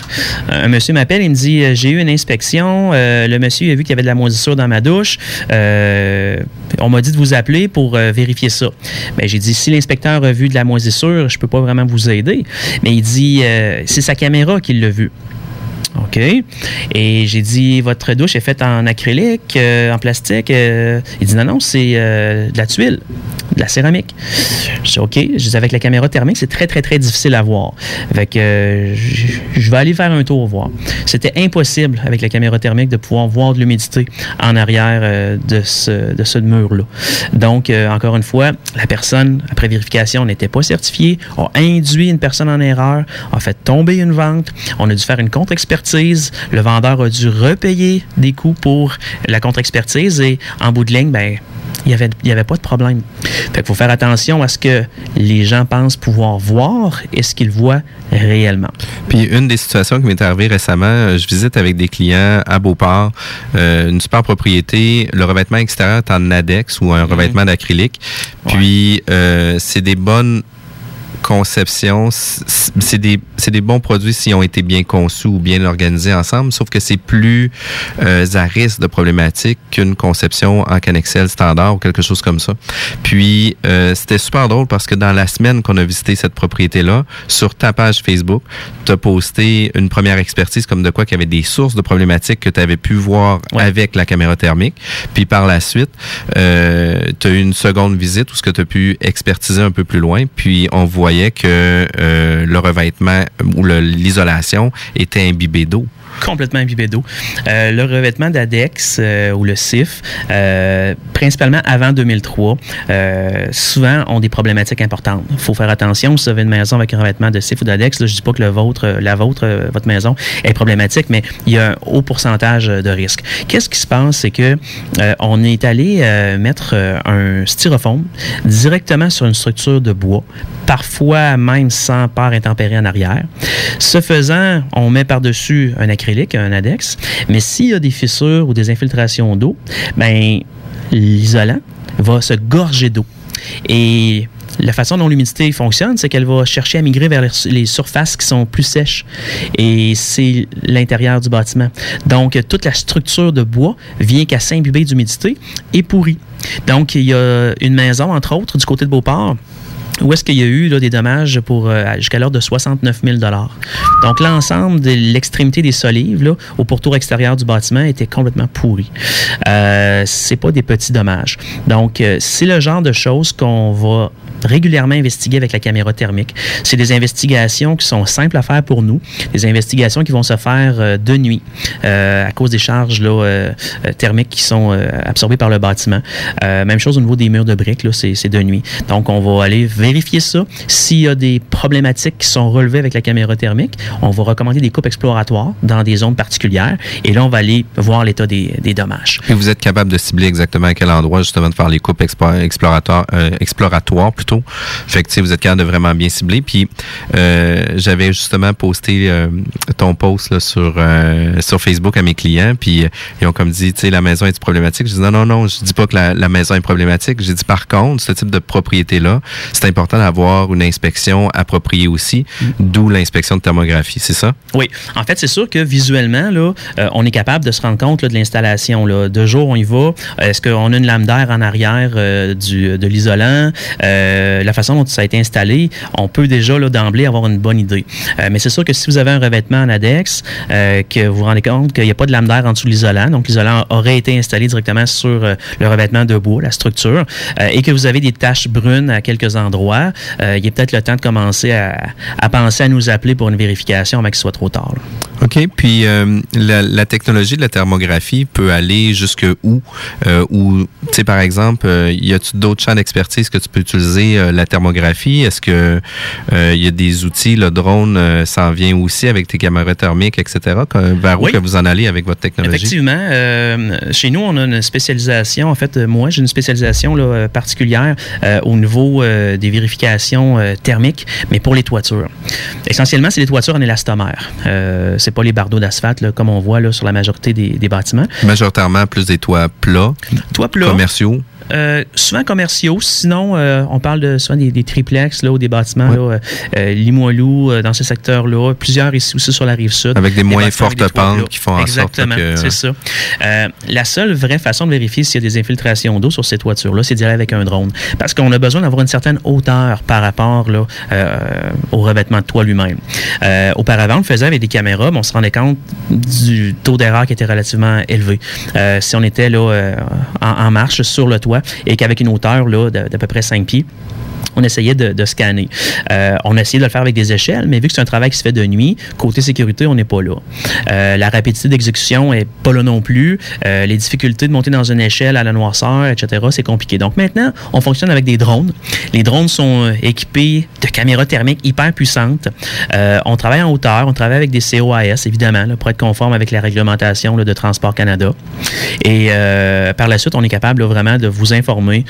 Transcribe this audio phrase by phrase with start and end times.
[0.48, 1.22] un monsieur m'appelle.
[1.22, 2.90] Il me dit euh, J'ai eu une inspection.
[2.92, 5.18] euh, le monsieur a vu qu'il y avait de la moisissure dans ma douche.
[5.52, 6.38] Euh,
[6.78, 8.70] on m'a dit de vous appeler pour vérifier ça.
[9.16, 12.10] Ben, j'ai dit Si l'inspecteur a vu de la moisissure, je peux pas vraiment vous
[12.10, 12.44] aider.
[12.82, 13.42] Mais il dit
[13.86, 15.10] C'est sa caméra qui l'a vu.
[16.02, 16.18] OK?
[16.94, 20.50] Et j'ai dit, votre douche est faite en acrylique, euh, en plastique.
[20.50, 21.00] euh.
[21.20, 23.00] il dit, non, non, c'est euh, de la tuile,
[23.54, 24.14] de la céramique.
[24.84, 25.14] Je dis, OK.
[25.14, 27.72] Je dis, avec la caméra thermique, c'est très, très, très difficile à voir.
[28.14, 28.92] Fait que
[29.54, 30.70] je vais aller faire un tour voir.
[31.06, 34.06] C'était impossible avec la caméra thermique de pouvoir voir de l'humidité
[34.42, 36.84] en arrière de ce, de ce mur-là.
[37.32, 42.48] Donc, encore une fois, la personne, après vérification, n'était pas certifiée, a induit une personne
[42.48, 44.52] en erreur, a fait tomber une vente.
[44.78, 45.85] On a dû faire une contre-expertise.
[45.94, 48.96] Le vendeur a dû repayer des coûts pour
[49.28, 51.38] la contre-expertise et en bout de ligne, ben,
[51.84, 53.02] il n'y avait, y avait pas de problème.
[53.22, 54.84] Fait qu'il faut faire attention à ce que
[55.16, 58.70] les gens pensent pouvoir voir et ce qu'ils voient réellement.
[59.08, 62.58] Puis une des situations qui m'est arrivée récemment, euh, je visite avec des clients à
[62.58, 63.12] Beauport,
[63.54, 68.00] euh, une super propriété, le revêtement extérieur est en Adex ou un revêtement d'acrylique.
[68.48, 70.42] Puis euh, c'est des bonnes
[71.26, 72.44] conceptions, c-
[72.78, 76.52] c'est des, c'est des bons produits s'ils ont été bien conçus ou bien organisés ensemble,
[76.52, 77.50] sauf que c'est plus
[78.00, 82.54] euh, à risque de problématique qu'une conception en Canexel standard ou quelque chose comme ça.
[83.02, 87.04] Puis euh, c'était super drôle parce que dans la semaine qu'on a visité cette propriété-là,
[87.26, 88.42] sur ta page Facebook,
[88.84, 91.80] tu as posté une première expertise comme de quoi qu'il y avait des sources de
[91.82, 94.74] problématiques que tu avais pu voir avec la caméra thermique.
[95.12, 95.90] Puis par la suite,
[96.36, 99.72] euh, tu as eu une seconde visite où ce que tu as pu expertiser un
[99.72, 100.24] peu plus loin.
[100.36, 103.24] Puis on voyait que euh, le revêtement
[103.56, 105.86] ou l'isolation était imbibé d'eau.
[106.24, 107.02] Complètement imbibé d'eau.
[107.46, 112.56] Le revêtement d'ADEX euh, ou le CIF, euh, principalement avant 2003,
[112.90, 115.24] euh, souvent ont des problématiques importantes.
[115.30, 117.64] Il faut faire attention si vous avez une maison avec un revêtement de CIF ou
[117.64, 118.04] d'ADEX.
[118.04, 120.14] Je dis pas que le vôtre, la vôtre, votre maison
[120.44, 123.22] est problématique, mais il y a un haut pourcentage de risque.
[123.48, 124.56] Qu'est-ce qui se passe, c'est que
[125.20, 125.98] on est allé
[126.38, 128.04] mettre un styrofoam
[128.44, 130.22] directement sur une structure de bois,
[130.66, 133.24] parfois même sans part intempérée en arrière.
[133.78, 136.96] Ce faisant, on met par-dessus un acrylique un ADEX.
[137.28, 139.56] Mais s'il y a des fissures ou des infiltrations d'eau,
[139.96, 140.40] ben
[140.92, 141.60] l'isolant
[141.98, 143.06] va se gorger d'eau.
[143.68, 144.28] Et
[144.60, 148.16] la façon dont l'humidité fonctionne, c'est qu'elle va chercher à migrer vers les, les surfaces
[148.16, 149.04] qui sont plus sèches.
[149.58, 151.68] Et c'est l'intérieur du bâtiment.
[152.06, 155.36] Donc, toute la structure de bois vient qu'à s'imbiber d'humidité
[155.72, 156.18] et pourrit.
[156.66, 159.36] Donc, il y a une maison, entre autres, du côté de Beauport,
[160.02, 163.00] où est-ce qu'il y a eu là, des dommages pour euh, jusqu'à l'ordre de 69
[163.04, 163.18] 000
[164.02, 168.90] Donc, l'ensemble de l'extrémité des solives au pourtour extérieur du bâtiment était complètement pourri.
[169.48, 171.38] Euh, c'est pas des petits dommages.
[171.66, 174.10] Donc, euh, c'est le genre de choses qu'on va
[174.46, 176.34] régulièrement investiguer avec la caméra thermique.
[176.62, 179.00] C'est des investigations qui sont simples à faire pour nous,
[179.32, 181.42] des investigations qui vont se faire euh, de nuit
[181.84, 183.52] euh, à cause des charges là, euh,
[183.98, 184.70] thermiques qui sont
[185.04, 186.00] absorbées par le bâtiment.
[186.42, 188.62] Même chose au niveau des murs de briques, là, c'est de nuit.
[188.88, 190.44] Donc, on va aller vérifier ça.
[190.66, 194.60] S'il y a des problématiques qui sont relevées avec la caméra thermique, on va recommander
[194.60, 198.74] des coupes exploratoires dans des zones particulières et là, on va aller voir l'état des,
[198.74, 199.20] dommages.
[199.28, 202.02] Et vous êtes capable de cibler exactement à quel endroit, justement, de faire les coupes
[202.02, 203.06] exploratoires
[204.12, 204.35] plutôt.
[204.86, 206.42] Fait que, vous êtes capable de vraiment bien cibler.
[206.42, 206.68] Puis,
[207.14, 209.28] euh, j'avais justement posté euh,
[209.76, 212.54] ton post là, sur, euh, sur Facebook à mes clients.
[212.58, 212.86] Puis,
[213.20, 214.86] ils ont comme dit, tu sais, la maison est problématique.
[214.86, 217.20] Je dis non, non, non, je dis pas que la, maison est problématique.
[217.20, 219.20] J'ai dit, par contre, ce type de propriété-là,
[219.52, 222.26] c'est important d'avoir une inspection appropriée aussi,
[222.58, 224.00] d'où l'inspection de thermographie.
[224.00, 224.32] C'est ça?
[224.54, 224.68] Oui.
[224.94, 226.52] En fait, c'est sûr que visuellement, là,
[226.92, 228.86] on est capable de se rendre compte là, de l'installation.
[228.86, 229.08] Là.
[229.08, 229.92] De jour, on y va.
[230.18, 231.90] Est-ce qu'on a une lame d'air en arrière
[232.34, 233.52] du, de l'isolant?
[234.44, 237.84] La façon dont ça a été installé, on peut déjà d'emblée avoir une bonne idée.
[238.18, 241.16] Euh, mais c'est sûr que si vous avez un revêtement en ADEX, euh, que vous
[241.16, 243.28] vous rendez compte qu'il n'y a pas de lame d'air en dessous de l'isolant, donc
[243.28, 247.04] l'isolant aurait été installé directement sur euh, le revêtement de bois, la structure,
[247.40, 250.72] euh, et que vous avez des taches brunes à quelques endroits, euh, il est peut-être
[250.72, 254.32] le temps de commencer à, penser à nous appeler pour une vérification avant qu'il soit
[254.32, 254.74] trop tard.
[255.22, 255.48] OK.
[255.56, 259.62] Puis euh, la, la technologie de la thermographie peut aller jusque où?
[260.06, 263.60] Euh, ou, tu sais, par exemple, euh, y a-tu d'autres champs d'expertise que tu peux
[263.60, 265.22] utiliser euh, la thermographie?
[265.22, 265.80] Est-ce que
[266.32, 269.74] euh, il y a des outils, le drone euh, s'en vient aussi avec tes caméras
[269.74, 270.38] thermiques, etc.
[270.74, 272.56] Vers où que vous en allez avec votre technologie?
[272.56, 273.08] Effectivement,
[273.90, 275.50] chez nous, on a une spécialisation.
[275.50, 277.96] En fait, moi, j'ai une spécialisation là, particulière
[278.42, 282.08] au niveau des vérifications thermiques, mais pour les toitures.
[282.66, 284.30] Essentiellement, c'est les toitures en élastomère.
[284.46, 287.68] Euh, c'est pas les bardeaux d'asphalte comme on voit là, sur la majorité des, des
[287.68, 288.06] bâtiments.
[288.24, 289.94] Majoritairement plus des toits plats,
[290.34, 290.66] Toits plats.
[290.66, 291.22] commerciaux?
[291.52, 292.78] Euh, souvent commerciaux.
[292.80, 296.18] Sinon, euh, on parle de souvent des, des triplex là, ou des bâtiments là,
[296.56, 298.54] euh, Limoilou, dans ce secteur-là.
[298.54, 299.96] Plusieurs ici aussi sur la rive sud.
[299.96, 302.68] Avec des moins avec fortes des pentes qui font en sorte Exactement, que- c'est ça.
[303.68, 306.82] La seule vraie façon de vérifier s'il y a des infiltrations d'eau sur ces toitures-là,
[306.82, 307.70] c'est d'y aller avec un drone.
[307.98, 310.66] Parce qu'on a besoin d'avoir une certaine hauteur par rapport là,
[311.72, 312.78] au revêtement de toit lui-même.
[313.56, 315.58] Auparavant, on le faisait avec des caméras, mais on se rendait compte
[315.90, 318.18] du taux d'erreur qui était relativement élevé.
[318.80, 319.74] Si on était là,
[320.20, 321.35] en, en marche sur le toit
[321.66, 323.64] et qu'avec une hauteur d'à peu près 5 pieds,
[324.36, 325.48] on essayait de, scanner.
[325.90, 327.86] Euh, on a essayé de le faire avec des échelles, mais vu que c'est un
[327.86, 330.16] travail qui se fait de nuit, côté sécurité, on n'est pas là.
[330.70, 333.18] Euh, la rapidité d'exécution est pas là non plus.
[333.46, 336.76] Euh, les difficultés de monter dans une échelle à la noirceur, etc., c'est compliqué.
[336.78, 338.52] Donc maintenant, on fonctionne avec des drones.
[338.92, 342.28] Les drones sont équipés de caméras thermiques hyper puissantes.
[343.04, 346.30] On travaille en hauteur, on travaille avec des COAS, évidemment, là, pour être conforme avec
[346.30, 348.12] la réglementation de Transport Canada.
[348.84, 349.10] Et
[349.76, 351.84] par la suite, on est capable vraiment de vous informer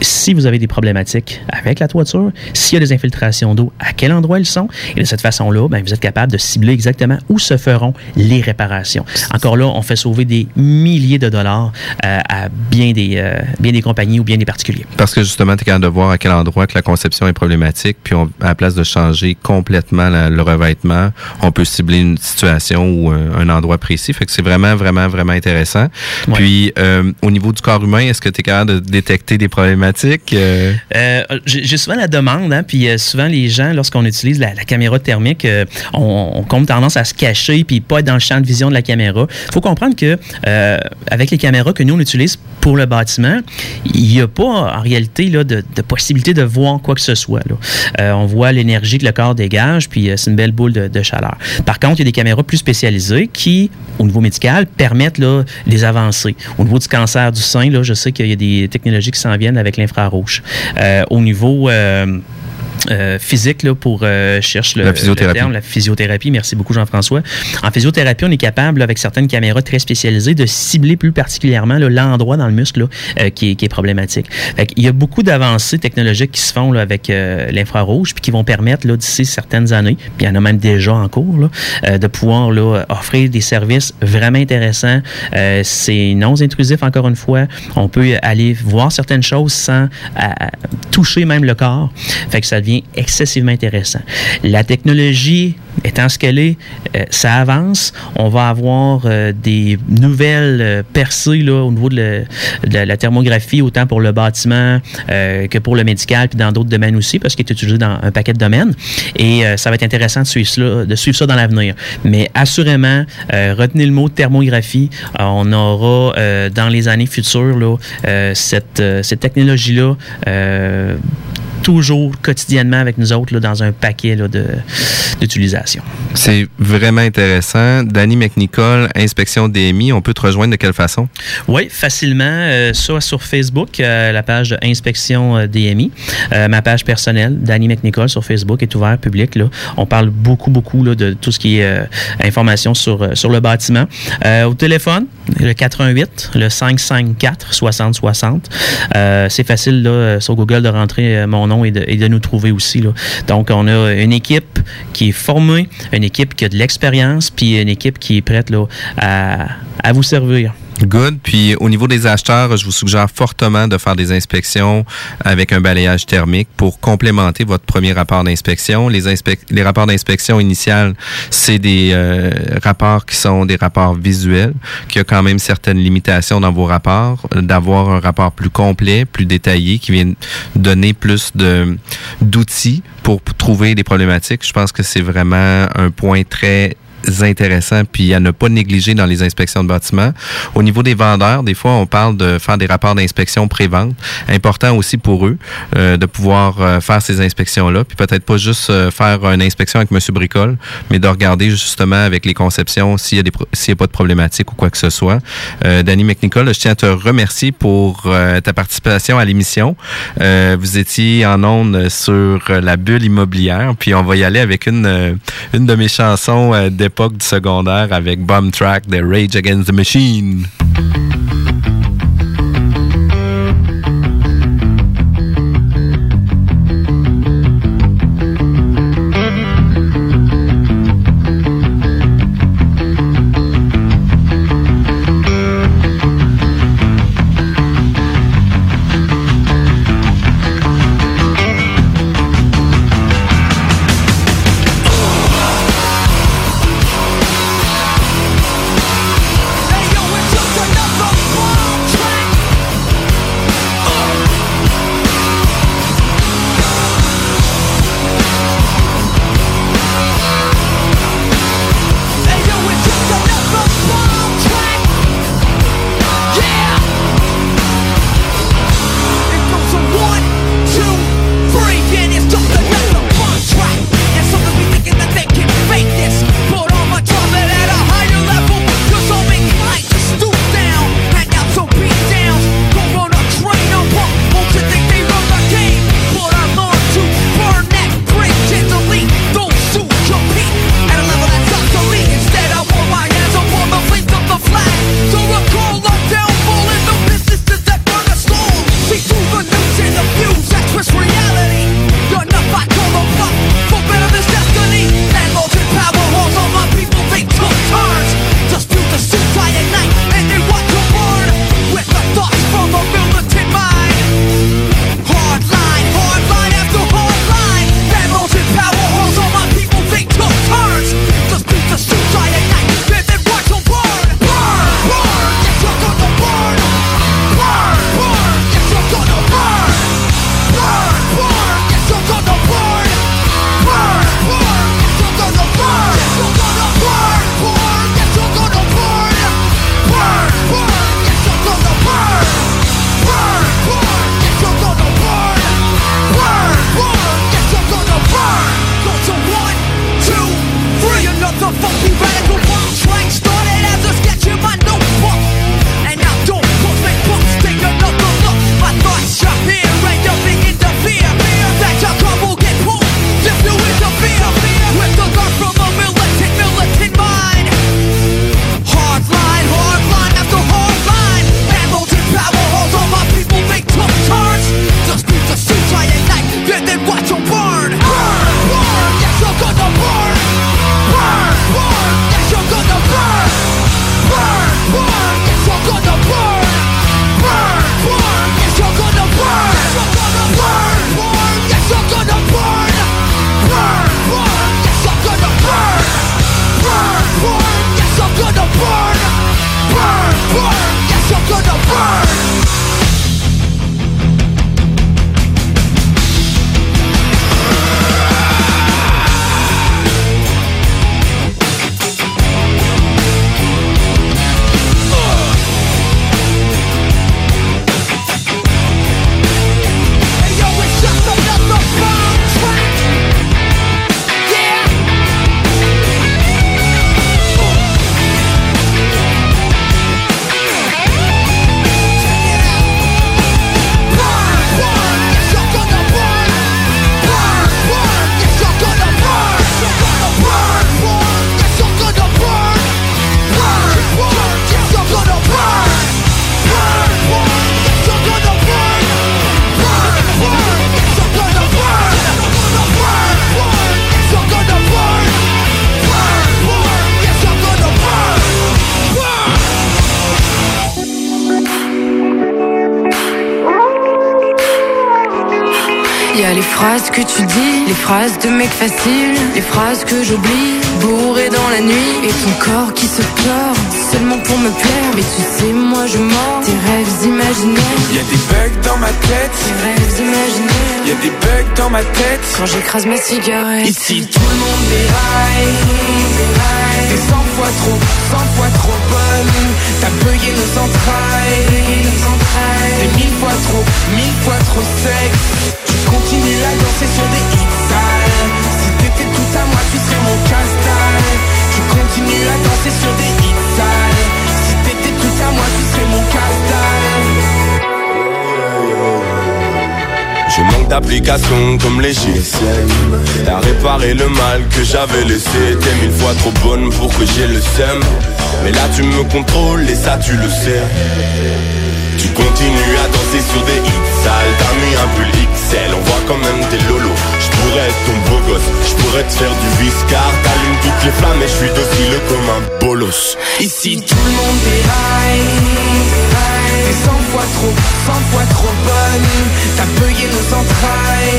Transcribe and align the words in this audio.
si 0.00 0.34
vous 0.34 0.46
avez 0.46 0.58
des 0.58 0.66
problématiques 0.66 1.40
avec 1.48 1.78
la 1.80 1.88
toiture, 1.88 2.30
s'il 2.52 2.74
y 2.74 2.82
a 2.82 2.84
des 2.86 2.92
infiltrations 2.92 3.54
d'eau, 3.54 3.72
à 3.78 3.92
quel 3.92 4.12
endroit 4.12 4.38
elles 4.38 4.46
sont? 4.46 4.68
Et 4.96 5.00
de 5.00 5.04
cette 5.06 5.20
façon-là, 5.20 5.68
ben, 5.68 5.82
vous 5.82 5.92
êtes 5.92 6.00
capable 6.00 6.32
de 6.32 6.38
cibler 6.38 6.72
exactement 6.72 7.18
où 7.28 7.38
se 7.38 7.56
feront 7.56 7.94
les 8.16 8.40
réparations. 8.40 9.04
Encore 9.34 9.56
là, 9.56 9.66
on 9.66 9.82
fait 9.82 9.96
sauver 9.96 10.24
des 10.24 10.46
milliers 10.56 11.18
de 11.18 11.28
dollars 11.28 11.72
euh, 12.04 12.18
à 12.28 12.48
bien 12.70 12.92
des, 12.92 13.14
euh, 13.16 13.38
bien 13.60 13.72
des 13.72 13.82
compagnies 13.82 14.20
ou 14.20 14.24
bien 14.24 14.36
des 14.36 14.44
particuliers. 14.44 14.86
Parce 14.96 15.14
que 15.14 15.22
justement, 15.22 15.56
tu 15.56 15.62
es 15.62 15.64
capable 15.64 15.84
de 15.84 15.88
voir 15.90 16.10
à 16.10 16.18
quel 16.18 16.32
endroit 16.32 16.66
que 16.66 16.74
la 16.74 16.82
conception 16.82 17.26
est 17.28 17.32
problématique, 17.32 17.96
puis 18.02 18.14
on, 18.14 18.24
à 18.40 18.48
la 18.48 18.54
place 18.54 18.74
de 18.74 18.84
changer 18.84 19.36
complètement 19.42 20.08
la- 20.08 20.30
le 20.30 20.42
revêtement, 20.42 21.10
on 21.42 21.52
peut 21.52 21.64
cibler 21.64 21.98
une 21.98 22.18
situation 22.18 22.88
ou 22.90 23.10
un, 23.10 23.32
un 23.38 23.48
endroit 23.48 23.78
précis. 23.78 24.12
Fait 24.12 24.26
que 24.26 24.32
c'est 24.32 24.42
vraiment, 24.42 24.74
vraiment, 24.76 25.08
vraiment 25.08 25.32
intéressant. 25.32 25.86
Puis, 26.34 26.72
euh, 26.78 27.12
au 27.22 27.30
niveau 27.30 27.52
du 27.52 27.62
corps 27.62 27.82
humain, 27.82 28.00
est-ce 28.00 28.20
que 28.20 28.28
tu 28.28 28.40
es 28.40 28.42
capable 28.42 28.74
de 28.74 28.78
détecter 28.80 29.38
des 29.38 29.48
problématiques? 29.48 29.85
Euh, 30.32 30.72
Euh, 30.94 31.22
J'ai 31.44 31.76
souvent 31.76 31.96
la 31.96 32.08
demande, 32.08 32.52
hein, 32.52 32.62
puis 32.62 32.88
euh, 32.88 32.98
souvent 32.98 33.26
les 33.26 33.48
gens, 33.48 33.72
lorsqu'on 33.72 34.04
utilise 34.04 34.38
la, 34.38 34.54
caméra 34.66 34.98
thermique, 34.98 35.46
on, 35.92 36.44
comme 36.48 36.66
tendance 36.66 36.96
à 36.96 37.04
se 37.04 37.14
cacher 37.14 37.62
puis 37.64 37.80
pas 37.80 38.00
être 38.00 38.06
dans 38.06 38.14
le 38.14 38.20
champ 38.20 38.40
de 38.40 38.46
vision 38.46 38.68
de 38.68 38.74
la 38.74 38.82
caméra. 38.82 39.26
Il 39.48 39.52
faut 39.52 39.60
comprendre 39.60 39.94
que 39.94 40.18
avec 41.10 41.30
les 41.30 41.38
caméras 41.38 41.72
que 41.72 41.82
nous 41.82 41.94
on 41.94 42.00
utilise 42.00 42.36
pour 42.60 42.76
le 42.76 42.86
bâtiment, 42.86 43.40
il 43.94 44.08
n'y 44.08 44.20
a 44.20 44.26
pas 44.26 44.44
en 44.44 44.80
réalité 44.80 45.26
là, 45.26 45.44
de, 45.44 45.62
possibilité 45.86 46.34
de 46.34 46.42
voir 46.42 46.80
quoi 46.80 46.94
que 46.94 47.00
ce 47.00 47.14
soit. 47.14 47.42
on 47.98 48.26
voit 48.26 48.50
l'énergie 48.52 48.98
que 48.98 49.04
le 49.04 49.12
corps 49.12 49.34
dégage, 49.34 49.88
puis 49.88 50.10
c'est 50.16 50.30
une 50.30 50.36
belle 50.36 50.52
boule 50.52 50.72
de, 50.72 50.88
de 50.88 51.02
chaleur. 51.02 51.36
Par 51.64 51.78
contre, 51.78 51.94
il 51.96 51.98
y 52.00 52.02
a 52.02 52.06
des 52.06 52.12
caméras 52.12 52.42
plus 52.42 52.58
spécialisées 52.58 53.28
qui, 53.32 53.70
au 53.98 54.04
niveau 54.04 54.20
médical, 54.20 54.66
permettent 54.66 55.18
là, 55.18 55.44
des 55.66 55.84
avancées. 55.84 56.34
Au 56.58 56.64
niveau 56.64 56.78
du 56.78 56.88
cancer 56.88 57.30
du 57.30 57.40
sein, 57.40 57.70
là, 57.70 57.82
je 57.82 57.94
sais 57.94 58.12
qu'il 58.12 58.26
y 58.26 58.32
a 58.32 58.36
des 58.36 58.68
technologies 58.68 59.10
qui 59.10 59.20
s'en 59.20 59.36
viennent 59.36 59.58
avec 59.58 59.75
l'infrarouge. 59.76 60.42
Euh, 60.78 61.04
au 61.10 61.20
niveau 61.20 61.68
euh, 62.90 63.18
physique 63.18 63.62
là, 63.62 63.74
pour 63.74 64.00
euh, 64.02 64.40
cherche 64.40 64.76
le, 64.76 64.84
La 64.84 64.94
physiothérapie. 64.94 65.34
le 65.34 65.40
terme, 65.40 65.52
la 65.52 65.60
physiothérapie. 65.60 66.30
Merci 66.30 66.56
beaucoup 66.56 66.72
Jean-François. 66.72 67.22
En 67.62 67.70
physiothérapie, 67.70 68.24
on 68.24 68.30
est 68.30 68.36
capable 68.36 68.78
là, 68.78 68.84
avec 68.84 68.98
certaines 68.98 69.28
caméras 69.28 69.62
très 69.62 69.78
spécialisées 69.78 70.34
de 70.34 70.46
cibler 70.46 70.96
plus 70.96 71.12
particulièrement 71.12 71.78
l'endroit 71.78 72.36
dans 72.36 72.46
le 72.46 72.52
muscle 72.52 72.80
là, 72.80 72.86
euh, 73.20 73.30
qui, 73.30 73.50
est, 73.50 73.54
qui 73.54 73.64
est 73.64 73.68
problématique. 73.68 74.26
Fait 74.56 74.68
Il 74.76 74.84
y 74.84 74.88
a 74.88 74.92
beaucoup 74.92 75.22
d'avancées 75.22 75.78
technologiques 75.78 76.32
qui 76.32 76.40
se 76.40 76.52
font 76.52 76.72
là, 76.72 76.80
avec 76.80 77.10
euh, 77.10 77.50
l'infrarouge 77.50 78.14
puis 78.14 78.22
qui 78.22 78.30
vont 78.30 78.44
permettre 78.44 78.86
là, 78.86 78.96
d'ici 78.96 79.24
certaines 79.24 79.72
années, 79.72 79.96
puis 80.16 80.26
il 80.26 80.26
y 80.26 80.28
en 80.28 80.34
a 80.34 80.40
même 80.40 80.58
déjà 80.58 80.94
en 80.94 81.08
cours, 81.08 81.38
là, 81.38 81.50
euh, 81.86 81.98
de 81.98 82.06
pouvoir 82.06 82.50
là, 82.50 82.84
offrir 82.88 83.30
des 83.30 83.40
services 83.40 83.94
vraiment 84.00 84.38
intéressants. 84.38 85.00
Euh, 85.34 85.62
c'est 85.64 86.14
non 86.14 86.40
intrusif 86.40 86.82
encore 86.82 87.08
une 87.08 87.16
fois. 87.16 87.46
On 87.76 87.88
peut 87.88 88.14
aller 88.22 88.52
voir 88.52 88.92
certaines 88.92 89.22
choses 89.22 89.52
sans 89.52 89.88
toucher 90.90 91.24
même 91.24 91.44
le 91.44 91.54
corps. 91.54 91.90
Fait 92.30 92.40
que 92.40 92.46
ça 92.46 92.60
devient 92.66 92.84
excessivement 92.94 93.52
intéressant. 93.52 94.00
La 94.42 94.64
technologie 94.64 95.56
étant 95.84 96.08
ce 96.08 96.18
qu'elle 96.18 96.38
est, 96.38 96.56
euh, 96.96 97.04
ça 97.10 97.34
avance. 97.34 97.92
On 98.16 98.28
va 98.28 98.48
avoir 98.48 99.02
euh, 99.04 99.32
des 99.32 99.78
nouvelles 99.88 100.60
euh, 100.60 100.82
percées 100.92 101.38
là, 101.38 101.62
au 101.62 101.70
niveau 101.70 101.88
de, 101.88 102.24
la 102.70 102.96
thermographie, 102.96 103.62
autant 103.62 103.86
pour 103.86 104.00
le 104.00 104.12
bâtiment 104.12 104.80
que 105.08 105.58
pour 105.58 105.76
le 105.76 105.84
médical, 105.84 106.28
puis 106.28 106.38
dans 106.38 106.52
d'autres 106.52 106.68
domaines 106.68 106.96
aussi, 106.96 107.18
parce 107.18 107.34
qu'il 107.34 107.46
est 107.46 107.52
utilisé 107.52 107.78
dans 107.78 107.98
un 108.02 108.10
paquet 108.10 108.32
de 108.32 108.38
domaines. 108.38 108.74
Et 109.16 109.42
ça 109.56 109.70
va 109.70 109.76
être 109.76 109.82
intéressant 109.82 110.22
de 110.22 110.26
suivre, 110.26 110.84
de 110.84 110.94
suivre 110.94 111.16
ça 111.16 111.26
dans 111.26 111.34
l'avenir. 111.34 111.74
Mais 112.04 112.30
assurément, 112.34 113.04
retenez 113.30 113.86
le 113.86 113.92
mot 113.92 114.08
thermographie. 114.08 114.90
On 115.18 115.52
aura 115.52 116.14
dans 116.50 116.68
les 116.68 116.88
années 116.88 117.06
futures 117.06 117.58
là, 117.58 117.76
cette, 118.34 118.82
cette 119.02 119.20
technologie-là. 119.20 119.96
Toujours 121.66 122.12
quotidiennement 122.22 122.76
avec 122.76 122.96
nous 122.96 123.12
autres 123.12 123.34
là, 123.34 123.40
dans 123.40 123.64
un 123.64 123.72
paquet 123.72 124.14
là, 124.14 124.28
de- 124.28 124.46
d'utilisation. 125.20 125.82
C'est 126.14 126.46
vraiment 126.60 127.00
intéressant. 127.00 127.82
Danny 127.82 128.14
McNicol, 128.14 128.88
inspection 128.94 129.48
DMI, 129.48 129.92
on 129.92 130.00
peut 130.00 130.14
te 130.14 130.20
rejoindre 130.20 130.52
de 130.52 130.56
quelle 130.56 130.72
façon? 130.72 131.08
Oui, 131.48 131.66
facilement. 131.68 132.24
euh, 132.24 132.72
soit 132.72 133.00
sur 133.00 133.20
Facebook, 133.24 133.80
euh, 133.80 134.12
la 134.12 134.22
page 134.22 134.50
de 134.50 134.58
Inspection 134.62 135.36
euh, 135.38 135.46
DMI. 135.48 135.90
Euh, 136.32 136.46
ma 136.46 136.62
page 136.62 136.84
personnelle, 136.84 137.36
Danny 137.40 137.66
McNicol 137.66 138.08
sur 138.08 138.24
Facebook, 138.24 138.62
est 138.62 138.72
ouverte, 138.76 139.00
public. 139.00 139.34
Là. 139.34 139.46
On 139.76 139.86
parle 139.86 140.10
beaucoup, 140.10 140.50
beaucoup 140.52 140.84
là, 140.84 140.94
de 140.94 141.14
tout 141.14 141.32
ce 141.32 141.40
qui 141.40 141.58
est 141.58 141.80
information 142.22 142.74
sur, 142.74 143.16
sur 143.16 143.28
le 143.30 143.40
bâtiment. 143.40 143.86
Au 144.46 144.54
téléphone, 144.54 145.06
le 145.40 145.52
88, 145.52 146.30
le 146.36 146.48
554 146.48 147.52
6060. 147.54 148.48
Euh, 148.94 149.26
c'est 149.28 149.46
facile 149.46 149.82
là, 149.82 150.20
sur 150.20 150.36
Google 150.36 150.62
de 150.62 150.68
rentrer 150.68 151.26
mon 151.26 151.46
nom 151.48 151.55
et 151.64 151.70
de, 151.70 152.08
nous 152.08 152.18
trouver 152.18 152.52
aussi. 152.52 152.80
Là. 152.80 152.90
Donc, 153.26 153.48
on 153.50 153.66
a 153.66 153.92
une 153.94 154.12
équipe 154.12 154.58
qui 154.92 155.08
est 155.08 155.12
formée, 155.12 155.68
une 155.92 156.04
équipe 156.04 156.34
qui 156.34 156.44
a 156.44 156.48
de 156.48 156.56
l'expérience, 156.56 157.30
puis 157.30 157.60
une 157.60 157.68
équipe 157.68 157.98
qui 157.98 158.18
est 158.18 158.22
prête 158.22 158.52
à 158.98 159.92
vous 159.92 160.02
servir. 160.02 160.52
Good. 160.82 161.20
Puis 161.22 161.54
au 161.56 161.68
niveau 161.68 161.88
des 161.88 162.06
acheteurs, 162.06 162.56
je 162.56 162.64
vous 162.64 162.72
suggère 162.72 163.08
fortement 163.10 163.66
de 163.66 163.78
faire 163.78 163.96
des 163.96 164.12
inspections 164.12 164.84
avec 165.24 165.52
un 165.52 165.60
balayage 165.60 166.04
thermique 166.06 166.48
pour 166.56 166.80
complémenter 166.80 167.44
votre 167.44 167.64
premier 167.64 167.92
rapport 167.92 168.22
d'inspection. 168.24 168.88
Les, 168.88 169.06
inspec- 169.06 169.40
les 169.50 169.62
rapports 169.62 169.86
d'inspection 169.86 170.38
initiales, 170.38 170.94
c'est 171.30 171.58
des 171.58 171.90
euh, 171.92 172.30
rapports 172.62 173.06
qui 173.06 173.16
sont 173.16 173.46
des 173.46 173.56
rapports 173.56 173.94
visuels, 173.94 174.54
qui 174.88 174.98
a 174.98 175.04
quand 175.04 175.22
même 175.22 175.38
certaines 175.38 175.78
limitations 175.78 176.40
dans 176.40 176.52
vos 176.52 176.64
rapports, 176.66 177.26
euh, 177.34 177.40
d'avoir 177.40 177.88
un 177.90 178.00
rapport 178.00 178.32
plus 178.32 178.50
complet, 178.50 179.04
plus 179.04 179.24
détaillé, 179.24 179.78
qui 179.78 179.92
vient 179.92 180.12
donner 180.54 180.92
plus 180.92 181.32
d'outils 182.20 182.82
pour 183.02 183.22
trouver 183.22 183.74
des 183.74 183.84
problématiques. 183.84 184.46
Je 184.46 184.52
pense 184.52 184.72
que 184.72 184.82
c'est 184.82 185.00
vraiment 185.00 185.66
un 185.74 185.90
point 185.90 186.22
très 186.24 186.76
intéressant 187.22 187.82
puis 187.84 188.14
à 188.14 188.20
ne 188.20 188.30
pas 188.30 188.48
négliger 188.48 188.94
dans 188.94 189.06
les 189.06 189.22
inspections 189.22 189.62
de 189.62 189.68
bâtiments. 189.68 190.12
Au 190.54 190.62
niveau 190.62 190.82
des 190.82 190.94
vendeurs, 190.94 191.42
des 191.42 191.54
fois, 191.54 191.72
on 191.72 191.86
parle 191.86 192.16
de 192.16 192.38
faire 192.38 192.58
des 192.58 192.66
rapports 192.66 192.94
d'inspection 192.94 193.48
pré-vente. 193.48 193.94
Important 194.28 194.76
aussi 194.76 194.96
pour 194.96 195.26
eux 195.26 195.38
euh, 195.76 195.96
de 195.96 196.06
pouvoir 196.06 196.60
euh, 196.60 196.80
faire 196.80 197.02
ces 197.02 197.20
inspections-là, 197.20 197.84
puis 197.84 197.96
peut-être 197.96 198.24
pas 198.24 198.36
juste 198.36 198.70
euh, 198.70 198.90
faire 198.90 199.24
une 199.24 199.42
inspection 199.42 199.78
avec 199.78 199.90
Monsieur 199.90 200.12
Bricole, 200.12 200.56
mais 200.90 200.98
de 200.98 201.08
regarder 201.08 201.50
justement 201.50 201.96
avec 201.96 202.24
les 202.24 202.34
conceptions 202.34 202.96
s'il 202.96 203.16
y 203.16 203.20
a 203.20 203.22
des 203.22 203.32
s'il 203.52 203.72
y 203.72 203.72
a 203.72 203.76
pas 203.76 203.86
de 203.86 203.92
problématique 203.92 204.52
ou 204.52 204.54
quoi 204.54 204.70
que 204.70 204.78
ce 204.78 204.90
soit. 204.90 205.18
Euh, 205.64 205.82
Danny 205.82 206.04
McNicol, 206.04 206.52
je 206.52 206.58
tiens 206.58 206.72
à 206.72 206.74
te 206.74 206.86
remercier 206.86 207.52
pour 207.52 208.02
euh, 208.06 208.40
ta 208.40 208.52
participation 208.52 209.18
à 209.18 209.24
l'émission. 209.24 209.76
Euh, 210.20 210.56
vous 210.58 210.78
étiez 210.78 211.26
en 211.26 211.42
ondes 211.44 211.88
sur 211.88 212.40
la 212.48 212.76
bulle 212.76 213.04
immobilière, 213.04 213.74
puis 213.78 213.94
on 213.94 214.02
va 214.02 214.16
y 214.16 214.24
aller 214.24 214.40
avec 214.40 214.66
une 214.66 215.18
une 215.52 215.66
de 215.66 215.74
mes 215.74 215.88
chansons 215.88 216.52
euh, 216.54 216.70
d'époque 216.96 217.18
du 217.18 217.26
secondaire 217.26 217.92
avec 217.92 218.24
Bomb 218.24 218.50
Track 218.50 218.86
de 218.88 219.02
Rage 219.02 219.36
Against 219.36 219.68
the 219.68 219.72
Machine. 219.72 220.46
Mec 468.46 468.70
facile, 468.70 469.14
les 469.34 469.40
phrases 469.40 469.84
que 469.84 470.02
j'oublie, 470.02 470.60
bourré 470.80 471.28
dans 471.28 471.48
la 471.50 471.60
nuit, 471.60 471.92
et 472.04 472.12
ton 472.24 472.34
corps 472.44 472.72
qui 472.74 472.86
se 472.86 473.02
pleure, 473.02 473.54
seulement 473.92 474.18
pour 474.18 474.38
me 474.38 474.50
plaire. 474.50 474.90
Mais 474.94 475.02
tu 475.02 475.22
sais, 475.36 475.52
moi 475.52 475.86
je 475.86 475.98
mens, 475.98 476.40
tes 476.44 476.58
rêves 476.68 476.96
imaginaires. 477.04 477.82
Y 477.92 477.98
a 477.98 478.06
des 478.12 478.22
bugs 478.30 478.60
dans 478.68 478.78
ma 478.78 478.92
tête, 479.10 479.32
tes 479.42 479.56
rêves 479.64 479.94
imaginaires. 480.08 480.82
y 480.86 480.90
a 480.90 480.98
des 481.02 481.14
bugs 481.22 481.54
dans 481.56 481.70
ma 481.70 481.82
tête. 481.82 482.24
Quand 482.38 482.46
j'écrase 482.46 482.86
ma 482.86 482.96
cigarette, 482.96 483.68
Ici 483.68 484.06
tout 484.06 484.28
le 484.32 484.36
monde 484.44 484.64
déraille, 484.70 485.56
déraille. 486.18 486.86
T'es 486.88 487.02
100 487.10 487.16
fois 487.36 487.50
trop, 487.60 487.78
100 488.10 488.18
fois 488.36 488.50
trop 488.60 488.78
bonne. 488.90 489.32
T'as 489.80 489.94
bugué 490.04 490.30
nos 490.40 490.52
entrailles, 490.64 491.42
nos 491.88 492.00
entrailles. 492.14 492.76
T'es 492.80 492.90
mille 492.98 493.16
fois 493.20 493.36
trop, 493.48 493.64
mille 493.96 494.16
fois 494.24 494.38
trop 494.50 494.64
sexe. 494.84 495.24
Tu 495.66 495.76
continues 495.90 496.42
à 496.46 496.52
danser 496.62 496.88
sur 496.94 497.06
des 497.14 497.24
hits 497.34 497.95
à 499.36 499.44
moi, 499.50 499.62
tu 499.70 499.78
serais 499.78 500.02
mon 500.08 500.18
casse-dalle. 500.30 501.10
Tu 501.54 501.60
continues 501.74 502.26
à 502.34 502.36
danser 502.44 502.72
sur 502.80 502.92
des 503.00 503.12
hits 503.24 503.46
sales. 503.56 504.04
Si 504.44 504.54
t'étais 504.64 504.94
tout 505.00 505.16
à 505.26 505.30
moi, 505.36 505.46
tu 505.56 505.62
serais 505.70 505.88
mon 505.94 506.04
casse-dalle. 506.14 507.56
Je 510.36 510.42
manque 510.42 510.68
d'applications 510.68 511.56
comme 511.62 511.80
les 511.80 511.94
GSM 511.94 512.68
T'as 513.24 513.38
réparé 513.38 513.94
le 513.94 514.06
mal 514.08 514.42
que 514.54 514.62
j'avais 514.64 515.04
laissé 515.04 515.56
T'es 515.62 515.74
mille 515.80 515.92
fois 515.92 516.12
trop 516.18 516.32
bonne 516.44 516.68
pour 516.74 516.88
que 516.88 517.06
j'ai 517.06 517.26
le 517.26 517.40
seum 517.40 517.80
Mais 518.44 518.52
là 518.52 518.68
tu 518.74 518.82
me 518.82 519.02
contrôles 519.04 519.62
et 519.70 519.74
ça 519.74 519.96
tu 519.96 520.12
le 520.12 520.28
sais 520.28 520.60
Tu 521.98 522.08
continues 522.08 522.76
à 522.84 522.88
danser 522.88 523.24
sur 523.24 523.42
des 523.44 523.56
hits 523.56 523.92
sales. 524.04 524.34
T'as 524.38 524.54
mis 524.60 524.74
un 524.76 524.88
pull 524.96 525.10
XL, 525.32 525.72
on 525.72 525.80
voit 525.80 526.02
quand 526.06 526.18
même 526.18 526.44
tes 526.50 526.60
lolos. 526.68 527.00
Je 527.20 527.26
être 527.56 527.80
ton 527.86 527.96
beau 528.10 528.20
gosse, 528.28 528.48
je 528.68 528.74
te 528.74 529.12
faire 529.16 529.32
du 529.32 529.64
viscar 529.64 530.10
T'allumes 530.22 530.60
toutes 530.62 530.84
les 530.84 530.90
flammes 530.92 531.22
et 531.22 531.28
je 531.28 531.36
suis 531.40 531.48
docile 531.48 531.96
comme 532.08 532.28
un 532.36 532.42
bolos. 532.60 533.16
Ici 533.40 533.80
tout 533.80 533.96
le 533.96 534.12
monde 534.12 534.40
déraille, 534.44 535.24
déraille. 535.88 536.64
T'es 536.68 536.78
100 536.84 536.92
fois 537.12 537.26
trop, 537.32 537.54
100 537.86 537.92
fois 538.12 538.26
trop 538.28 538.54
bonne. 538.66 539.08
T'as 539.56 539.70
bugué 539.80 540.06
nos 540.12 540.26
entrailles. 540.36 541.16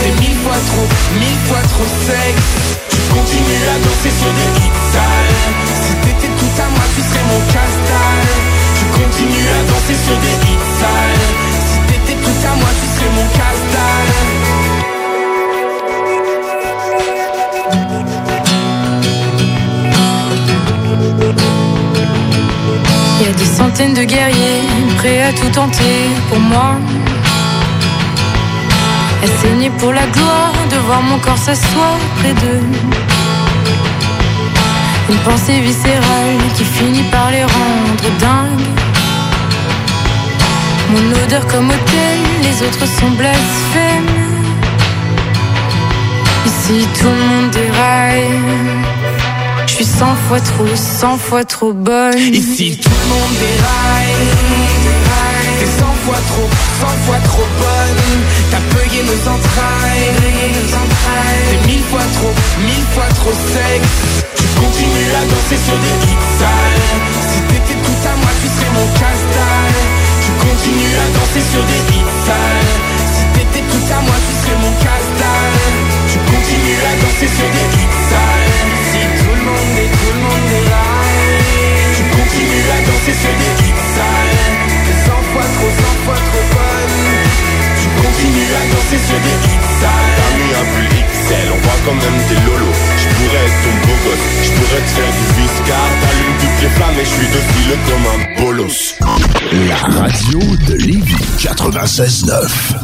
T'es 0.00 0.14
mille 0.24 0.38
fois 0.40 0.60
trop, 0.72 0.88
mille 1.20 1.40
fois 1.48 1.62
trop 1.68 1.88
sexe 2.08 2.48
Tu 2.88 3.00
continues 3.12 3.66
à 3.68 3.76
danser 3.84 4.12
sur 4.16 4.32
des 4.32 4.48
hits 4.64 4.84
sales. 4.88 5.36
Si 5.84 5.92
t'étais 6.00 6.32
tout 6.32 6.54
à 6.64 6.66
moi 6.72 6.84
tu 6.96 7.02
serais 7.02 7.26
mon 7.28 7.40
casse-dalle 7.52 8.53
Tu 8.94 9.00
continues 9.00 9.48
à 9.48 9.62
danser 9.68 9.96
sur 10.06 10.16
des 10.18 10.36
hits 10.46 10.68
sales 10.78 11.26
Si 11.68 11.78
t'étais 11.88 12.18
tout 12.22 12.38
à 12.46 12.54
moi 12.54 12.68
tu 12.80 12.86
serais 12.94 13.12
mon 13.16 13.26
casse-dalle 13.38 14.12
Il 23.20 23.26
y 23.26 23.28
a 23.28 23.32
des 23.32 23.44
centaines 23.44 23.94
de 23.94 24.04
guerriers 24.04 24.62
prêts 24.98 25.22
à 25.22 25.32
tout 25.32 25.48
tenter 25.48 26.08
pour 26.28 26.38
moi. 26.38 26.76
À 29.22 29.26
saigner 29.40 29.70
pour 29.70 29.92
la 29.92 30.06
gloire 30.06 30.52
de 30.70 30.76
voir 30.86 31.02
mon 31.02 31.18
corps 31.18 31.38
s'asseoir 31.38 31.98
près 32.18 32.34
d'eux. 32.34 32.62
Une 35.10 35.18
pensée 35.18 35.60
viscérale 35.60 36.38
qui 36.56 36.64
finit 36.64 37.04
par 37.10 37.30
les 37.30 37.42
rendre 37.42 38.18
dingues. 38.20 38.83
Mon 40.94 41.10
odeur 41.24 41.44
comme 41.48 41.68
hôtel, 41.70 42.18
les 42.42 42.62
autres 42.64 42.86
sont 42.86 43.10
blasphèmes. 43.18 44.14
Ici 46.46 46.86
tout 47.00 47.08
le 47.08 47.24
monde 47.30 47.50
déraille. 47.50 48.30
Je 49.66 49.72
suis 49.72 49.84
cent 49.84 50.14
fois 50.28 50.38
trop, 50.38 50.76
cent 50.76 51.18
fois 51.18 51.44
trop 51.44 51.72
bonne. 51.72 52.16
Ici 52.32 52.78
tout 52.80 52.90
le 52.90 53.08
monde 53.08 53.34
déraille. 53.40 53.84
T'es 55.58 55.66
100 55.66 55.84
fois 56.04 56.20
trop, 56.28 56.48
100 56.80 56.86
fois 57.06 57.20
trop 57.24 57.46
bonne 57.58 58.04
T'as 58.50 58.64
entrailles, 59.30 60.10
nos 60.52 60.74
entrailles. 60.74 61.44
T'es 61.50 61.66
mille 61.66 61.84
fois 61.90 62.06
trop, 62.14 62.34
mille 62.60 62.86
fois 62.94 63.08
trop 63.14 63.32
sexe 63.32 64.24
Tu 64.36 64.44
continues 64.60 65.12
à 65.14 65.24
danser 65.24 65.58
sur 65.64 65.76
des 65.78 65.96
hits 66.06 66.44
Tu 70.64 70.70
continues 70.70 70.96
à 70.96 71.18
danser 71.18 71.44
sur 71.52 71.62
des 71.62 71.82
hits 71.92 72.14
sales. 72.24 72.72
Si 73.12 73.24
t'étais 73.34 73.64
tout 73.68 73.84
à 73.92 74.00
moi 74.00 74.16
tu 74.16 74.32
serais 74.40 74.56
mon 74.64 74.72
casse-dalle 74.80 75.60
Tu 76.08 76.18
continues 76.24 76.80
à 76.88 76.92
danser 77.04 77.28
sur 77.28 77.48
des 77.52 77.68
hits 77.76 78.00
sales. 78.08 78.48
Si 78.88 79.00
tout 79.20 79.34
le 79.36 79.44
monde 79.44 79.76
est 79.76 79.92
tout 79.92 80.12
le 80.16 80.20
monde 80.24 80.48
est 80.56 80.68
là. 80.72 80.88
Tu 81.96 82.02
continues 82.16 82.68
à 82.72 82.80
danser 82.80 83.12
sur 83.12 83.34
des 83.40 83.52
hits 83.60 83.84
sales. 83.92 84.40
100 85.04 85.12
fois 85.36 85.46
trop, 85.52 85.68
100 85.68 86.04
fois 86.06 86.20
trop 86.32 86.53
continues 88.14 88.54
à 88.54 88.74
danser 88.74 88.98
sur 89.06 89.18
des 89.20 89.36
T'as 89.80 90.30
mis 90.36 90.52
un 90.54 90.64
pull 90.72 90.88
XL, 90.88 91.52
on 91.52 91.60
voit 91.62 91.80
quand 91.84 91.94
même 91.94 92.20
tes 92.28 92.34
lolos. 92.46 92.78
Je 92.98 93.08
pourrais 93.14 93.44
être 93.44 93.60
ton 93.62 93.74
beau 93.86 93.96
gosse, 94.04 94.26
je 94.44 94.50
pourrais 94.52 94.80
te 94.80 94.90
faire 94.90 95.12
du 95.12 95.26
viscar 95.42 95.86
T'allumes 96.00 96.38
toutes 96.40 96.62
les 96.62 96.68
flammes 96.68 96.98
et 97.00 97.04
je 97.04 97.10
suis 97.10 97.28
docile 97.28 97.78
comme 97.88 98.06
un 98.14 98.42
bolos. 98.42 98.94
La 99.68 99.76
radio 100.00 100.38
de 100.66 100.74
Lévis 100.74 101.24
96.9. 101.38 102.83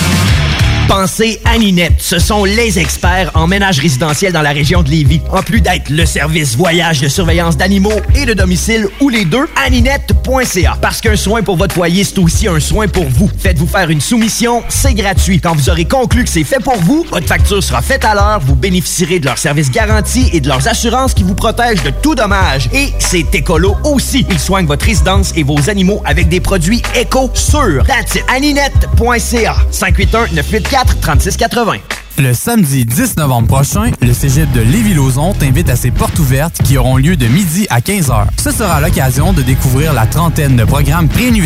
Pensez 0.91 1.39
à 1.45 1.57
Ninette. 1.57 1.93
Ce 1.99 2.19
sont 2.19 2.43
les 2.43 2.77
experts 2.77 3.31
en 3.33 3.47
ménage 3.47 3.79
résidentiel 3.79 4.33
dans 4.33 4.41
la 4.41 4.49
région 4.49 4.83
de 4.83 4.89
Lévis. 4.89 5.21
En 5.31 5.41
plus 5.41 5.61
d'être 5.61 5.89
le 5.89 6.05
service 6.05 6.57
voyage 6.57 6.99
de 6.99 7.07
surveillance 7.07 7.55
d'animaux 7.55 8.01
et 8.13 8.25
de 8.25 8.33
domicile 8.33 8.89
ou 8.99 9.07
les 9.07 9.23
deux, 9.23 9.47
aninette.ca. 9.65 10.77
Parce 10.81 10.99
qu'un 10.99 11.15
soin 11.15 11.43
pour 11.43 11.55
votre 11.55 11.73
foyer, 11.73 12.03
c'est 12.03 12.19
aussi 12.19 12.49
un 12.49 12.59
soin 12.59 12.89
pour 12.89 13.05
vous. 13.05 13.31
Faites-vous 13.39 13.67
faire 13.67 13.89
une 13.89 14.01
soumission, 14.01 14.63
c'est 14.67 14.93
gratuit. 14.93 15.39
Quand 15.39 15.55
vous 15.55 15.69
aurez 15.69 15.85
conclu 15.85 16.25
que 16.25 16.29
c'est 16.29 16.43
fait 16.43 16.59
pour 16.59 16.75
vous, 16.75 17.05
votre 17.09 17.25
facture 17.25 17.63
sera 17.63 17.81
faite 17.81 18.03
à 18.03 18.13
l'heure, 18.13 18.41
vous 18.45 18.55
bénéficierez 18.55 19.19
de 19.21 19.27
leurs 19.27 19.37
services 19.37 19.71
garantis 19.71 20.29
et 20.33 20.41
de 20.41 20.49
leurs 20.49 20.67
assurances 20.67 21.13
qui 21.13 21.23
vous 21.23 21.35
protègent 21.35 21.83
de 21.83 21.91
tout 22.01 22.15
dommage. 22.15 22.69
Et 22.73 22.89
c'est 22.99 23.33
écolo 23.33 23.77
aussi. 23.85 24.25
Ils 24.29 24.39
soignent 24.39 24.67
votre 24.67 24.85
résidence 24.85 25.31
et 25.37 25.43
vos 25.43 25.69
animaux 25.69 26.01
avec 26.03 26.27
des 26.27 26.41
produits 26.41 26.81
éco 26.99 27.31
sûrs. 27.33 27.85
That's 27.87 28.15
it. 28.15 28.25
aninette.ca. 28.27 29.55
581 29.71 30.33
984 30.33 30.80
3680. 30.85 31.79
Le 32.17 32.33
samedi 32.33 32.85
10 32.85 33.17
novembre 33.17 33.47
prochain, 33.47 33.91
le 34.01 34.13
cégep 34.13 34.51
de 34.51 34.61
Lévis-Lauzon 34.61 35.33
t'invite 35.33 35.69
à 35.69 35.75
ses 35.75 35.91
portes 35.91 36.19
ouvertes 36.19 36.61
qui 36.63 36.77
auront 36.77 36.97
lieu 36.97 37.15
de 37.15 37.25
midi 37.25 37.65
à 37.69 37.79
15h. 37.79 38.27
Ce 38.37 38.51
sera 38.51 38.79
l'occasion 38.81 39.33
de 39.33 39.41
découvrir 39.41 39.93
la 39.93 40.05
trentaine 40.05 40.55
de 40.55 40.63
programmes 40.63 41.07
préuniversitaires 41.07 41.41